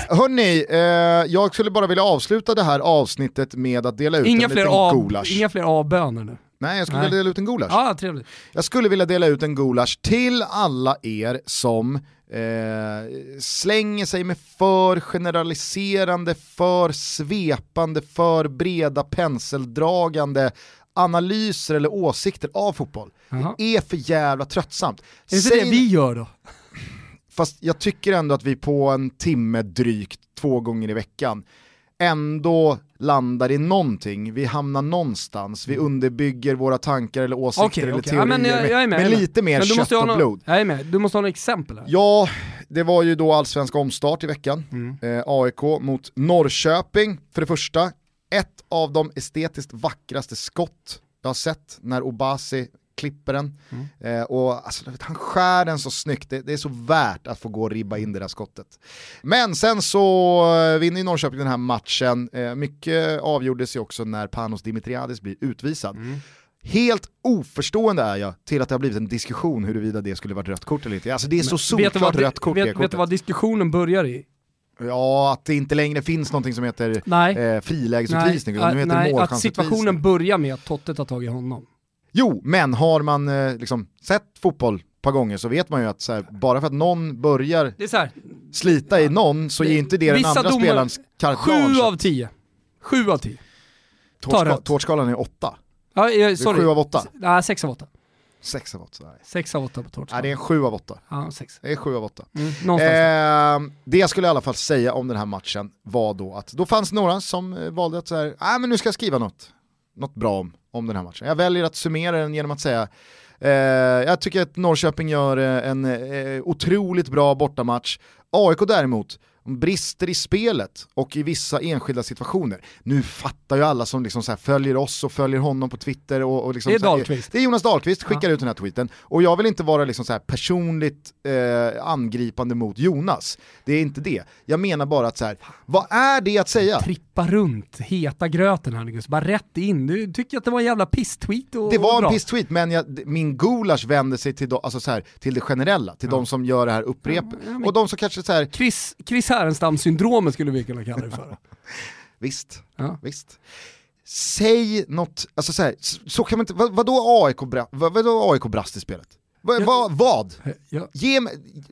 [0.10, 0.78] Hörni, eh,
[1.34, 4.66] jag skulle bara vilja avsluta det här avsnittet med att dela ut Inga en fler,
[4.66, 5.32] liten gulasch.
[5.38, 6.38] inga fler A-böner nu.
[6.62, 7.10] Nej, jag skulle Nej.
[7.10, 7.72] vilja dela ut en gulasch.
[7.72, 8.28] Ja, trevligt.
[8.52, 12.02] Jag skulle vilja dela ut en gulasch till alla er som eh,
[13.40, 20.52] slänger sig med för generaliserande, för svepande, för breda penseldragande
[20.94, 23.12] analyser eller åsikter av fotboll.
[23.30, 23.56] Jaha.
[23.58, 25.02] Det är för jävla tröttsamt.
[25.02, 26.28] Är det Säg- det vi gör då?
[27.40, 31.44] Fast jag tycker ändå att vi på en timme drygt, två gånger i veckan,
[32.02, 37.94] ändå landar i någonting, vi hamnar någonstans, vi underbygger våra tankar eller åsikter Okej, eller
[37.94, 38.04] okej.
[38.04, 39.00] teorier Ja, men jag, jag med.
[39.02, 40.42] med jag lite mer Men kött och någon- blod.
[40.46, 41.86] Jag är med, du måste ha några exempel här.
[41.88, 42.30] Ja,
[42.68, 44.64] det var ju då allsvensk omstart i veckan.
[44.72, 44.98] Mm.
[45.18, 47.92] Eh, AIK mot Norrköping för det första.
[48.32, 52.68] Ett av de estetiskt vackraste skott jag har sett när Obasi
[53.00, 53.58] klipper den.
[53.70, 53.88] Mm.
[54.00, 57.50] Eh, och alltså, han skär den så snyggt, det, det är så värt att få
[57.50, 58.68] gå och ribba in det där skottet.
[59.22, 64.04] Men sen så eh, vinner ju Norrköping den här matchen, eh, mycket avgjordes ju också
[64.04, 65.96] när Panos Dimitriadis blir utvisad.
[65.96, 66.20] Mm.
[66.64, 70.48] Helt oförstående är jag till att det har blivit en diskussion huruvida det skulle varit
[70.48, 71.14] rött kort eller inte.
[71.14, 74.26] Alltså det är så solklart rött kort det vet, vet du vad diskussionen börjar i?
[74.80, 77.36] Ja, att det inte längre finns någonting som heter Nej.
[77.38, 79.66] eh, frilägesutvisning, utan nu heter nej, att målchansutvisning.
[79.66, 81.66] situationen börjar med att Tottet har tagit honom.
[82.12, 85.88] Jo, men har man eh, liksom sett fotboll ett par gånger så vet man ju
[85.88, 88.12] att så här, bara för att någon börjar Det är så här,
[88.54, 91.98] slita i någon så Det- ger inte det den andra domar- spelarens carte sju av
[91.98, 92.30] tio.
[92.82, 93.38] Sju av tio.
[94.22, 94.62] Tårtska-.
[94.62, 95.56] Tårtskalan är åtta.
[95.94, 96.60] Ja, eh, sorry.
[96.60, 97.04] sju av åtta.
[97.14, 97.86] Nej, sex av åtta.
[98.42, 99.04] Sex av åtta.
[99.04, 99.20] Nej.
[99.24, 100.24] Sex av åtta på Nej, tårtskalan.
[100.24, 101.00] det är en sju av åtta.
[101.10, 101.60] Ja, sex.
[101.62, 102.26] Det är sju av åtta.
[102.36, 102.80] Mm.
[103.68, 106.52] Eh, det jag skulle i alla fall säga om den här matchen var då att
[106.52, 109.52] då fanns några som eh, valde att säga, nej men nu ska jag skriva något,
[110.00, 111.28] något bra om, om den här matchen.
[111.28, 112.88] Jag väljer att summera den genom att säga,
[113.40, 113.50] eh,
[114.10, 118.00] jag tycker att Norrköping gör eh, en eh, otroligt bra bortamatch.
[118.32, 119.20] AIK däremot,
[119.50, 122.62] brister i spelet och i vissa enskilda situationer.
[122.84, 126.54] Nu fattar ju alla som liksom följer oss och följer honom på Twitter och, och
[126.54, 127.32] liksom Det är Dahlqvist.
[127.32, 128.90] Det är Jonas Dahlqvist, skickar ut den här tweeten.
[129.00, 133.38] Och jag vill inte vara liksom så personligt eh, angripande mot Jonas.
[133.66, 134.24] Det är inte det.
[134.46, 136.80] Jag menar bara att så här, vad är det att säga?
[136.82, 139.88] Trippa runt heta gröten här Niklas, bara rätt in.
[139.88, 142.10] Du tycker att det var en jävla pisstweet och Det var en bra.
[142.12, 145.96] piss-tweet, men jag, min gulasch vänder sig till, do, alltså så här, till det generella,
[145.96, 147.26] till de som gör det här upprep.
[147.46, 151.12] men- Och de som kanske så här, Chris, Chris Härenstam-syndromet skulle vi kunna kalla det
[151.12, 151.38] för.
[152.20, 152.98] visst, Ja.
[153.02, 153.40] visst.
[154.06, 155.76] Säg något, alltså så, här,
[156.10, 157.38] så, kan man inte, vad, vadå AIK,
[157.72, 159.08] vad, vadå AIK brast i spelet?
[159.42, 159.66] Vad, Ja.
[159.66, 160.34] vad, vad?
[160.70, 160.88] Ja.
[160.94, 161.20] Ge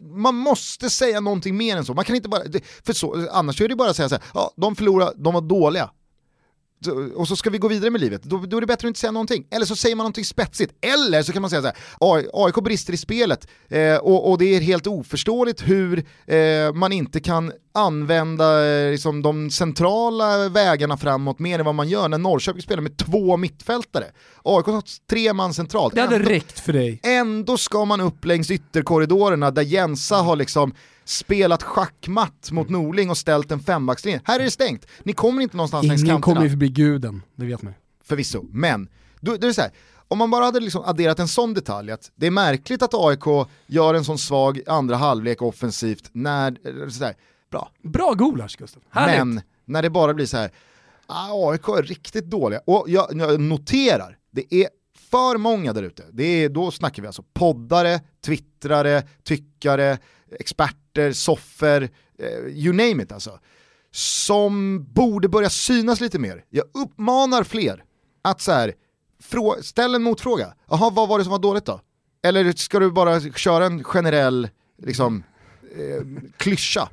[0.02, 2.42] man måste säga någonting mer än så, man kan inte bara,
[2.86, 5.42] för så, annars är det bara att säga så här, ja de förlorade, de var
[5.42, 5.90] dåliga.
[7.16, 9.00] Och så ska vi gå vidare med livet, då, då är det bättre att inte
[9.00, 9.48] säga någonting.
[9.52, 10.74] Eller så säger man någonting spetsigt.
[10.82, 14.46] Eller så kan man säga så här, AIK brister i spelet eh, och, och det
[14.46, 21.40] är helt oförståeligt hur eh, man inte kan använda eh, liksom, de centrala vägarna framåt
[21.40, 24.06] mer än vad man gör när Norrköping spelar med två mittfältare.
[24.44, 25.96] AIK har tre man centralt.
[25.96, 27.00] Det hade Ändå- räckt för dig.
[27.04, 30.74] Ändå ska man upp längs ytterkorridorerna där Jensa har liksom
[31.06, 34.22] spelat schackmatt mot Norling och ställt en fembackslinje.
[34.24, 36.34] Här är det stängt, ni kommer inte någonstans längs Ingen kanterna.
[36.36, 37.74] kommer ju förbi guden, det vet man.
[38.04, 38.88] Förvisso, men
[39.20, 39.72] då, då är det så här,
[40.08, 43.48] om man bara hade liksom adderat en sån detalj, att det är märkligt att AIK
[43.68, 47.14] gör en sån svag andra halvlek offensivt när, eh, sådär,
[47.52, 47.72] bra.
[47.84, 49.18] Bra gulasch Gustav, härligt.
[49.18, 50.52] Men när det bara blir så här,
[51.08, 52.62] ah, AIK är riktigt dåliga.
[52.66, 54.70] Och jag, jag noterar, det är
[55.12, 56.04] för många där ute.
[56.12, 59.98] Det är- Då snackar vi alltså poddare, twittrare, tyckare,
[60.40, 61.90] experter, soffer,
[62.20, 63.40] eh, you name it alltså.
[63.92, 66.44] Som borde börja synas lite mer.
[66.50, 67.84] Jag uppmanar fler
[68.22, 68.74] att så här,
[69.24, 70.54] frå- ställ en motfråga.
[70.70, 71.82] Jaha, vad var det som var dåligt då?
[72.24, 74.50] Eller ska du bara köra en generell
[74.84, 75.24] liksom,
[75.78, 76.04] eh,
[76.38, 76.90] klyscha?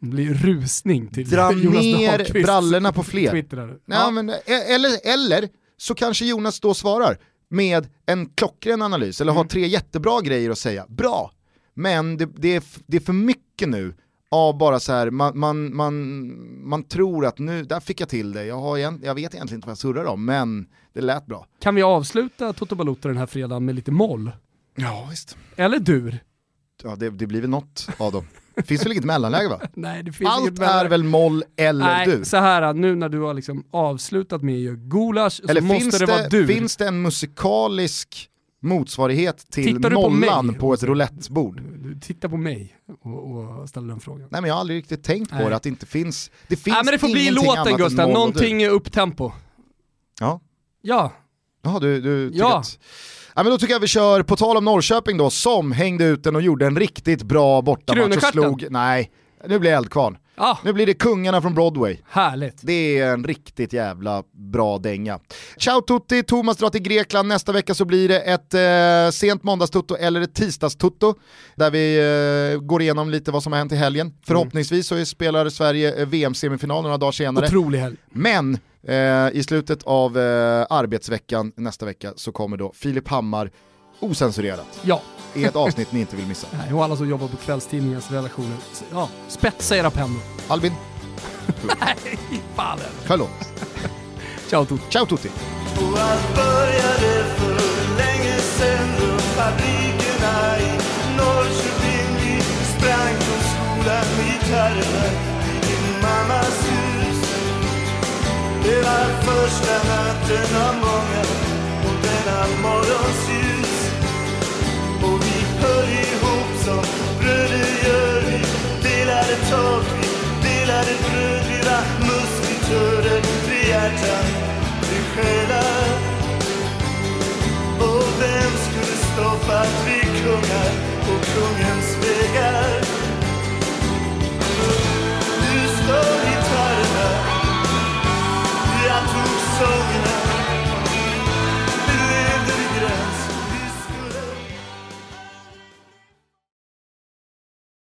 [0.00, 3.30] Det blir rusning till Dra Jonas ner brallorna på fler.
[3.30, 3.66] Twittrare.
[3.66, 4.10] Nej, Ja.
[4.10, 9.44] men, e- eller, eller så kanske Jonas då svarar med en klockren analys, eller har
[9.44, 10.86] tre jättebra grejer att säga.
[10.88, 11.32] Bra!
[11.74, 13.94] Men det, det, är, det är för mycket nu
[14.30, 16.04] av bara så här, man, man, man,
[16.68, 19.58] man tror att nu, där fick jag till det, jag, har, egent- jag vet egentligen
[19.58, 21.46] inte vad jag surrar om, men det lät bra.
[21.60, 24.30] Kan vi avsluta Toto Balotto den här fredagen med lite moll?
[24.76, 25.36] Ja, visst.
[25.56, 26.18] Eller dur?
[26.82, 28.24] Ja, det, det blir väl något av dem.
[28.54, 29.60] Det finns väl inget mellanläge va?
[29.74, 32.24] Nej, det finns Allt är väl moll eller Nej, du?
[32.24, 36.06] så här nu när du har liksom avslutat med gulasch Eller så måste finns det,
[36.06, 36.46] vara det, dur.
[36.46, 38.26] finns det en musikalisk
[38.62, 40.56] motsvarighet till på nollan mig?
[40.58, 41.62] på, ett roulettebord?
[41.78, 44.28] Du tittar på mig och, och ställer den frågan.
[44.30, 45.48] Nej men jag har aldrig riktigt tänkt på Nej.
[45.48, 48.14] det, att det inte finns, det finns Nej men det får bli låten Gustav, dur.
[48.14, 49.32] någonting upptempo.
[50.20, 50.40] Ja,
[50.82, 51.12] Ja,
[51.62, 52.58] Jaha, du, du tycker Ja.
[52.58, 52.78] att...
[53.34, 56.24] Ja, men då tycker jag vi kör, på tal om Norrköping då, som hängde ut
[56.24, 59.10] den och gjorde en riktigt bra bortamatch och slog, nej,
[59.46, 60.16] nu blir det Eldkvarn.
[60.40, 61.96] Ah, Nu blir det kungarna från Broadway.
[62.08, 62.58] härligt.
[62.60, 65.20] Det är en riktigt jävla bra dänga.
[65.58, 69.94] Ciao Tutti, Thomas drar till Grekland, nästa vecka så blir det ett eh, sent måndagstutto
[69.96, 71.14] eller ett tisdagstutto
[71.54, 71.96] där vi
[72.54, 74.12] eh, går igenom lite vad som har hänt i helgen.
[74.26, 77.46] Förhoppningsvis så spelar Sverige eh, VM-semifinal några dagar senare.
[77.46, 77.96] Otrolig helg.
[78.10, 78.96] Men eh,
[79.32, 83.50] i slutet av eh, arbetsveckan nästa vecka så kommer då Filip Hammar
[84.00, 85.02] osensurerat Ja,
[85.34, 86.46] i ett avsnitt ni inte vill missa.
[86.58, 88.56] Nej, och alla som jobbar på kvällstidningens redaktioner.
[88.92, 90.20] Ja, spetsa era pennor.
[90.48, 90.72] Albin,
[91.80, 91.96] Nej,
[92.54, 92.78] fan.
[93.04, 93.30] förlåt.
[94.48, 94.82] Ciao Toto.
[94.90, 95.28] Ciao Tutti!
[95.76, 97.54] Och allt började för
[97.96, 100.70] länge sen runt fabrikerna i
[101.16, 102.16] Norrköping.
[102.16, 105.06] Vi sprang från skolan med gitarrerna
[105.46, 107.30] i din mammas hus.
[108.64, 111.20] Det var första natten av många
[113.10, 113.49] fanns ljus
[119.50, 121.62] Delade vi delade bröd Vi
[122.00, 123.22] musketörer,
[123.68, 124.24] hjärtan,
[124.82, 125.88] till själar
[127.78, 130.70] Och vem skulle stoppa vi kungar
[131.00, 132.79] på kungens vägar?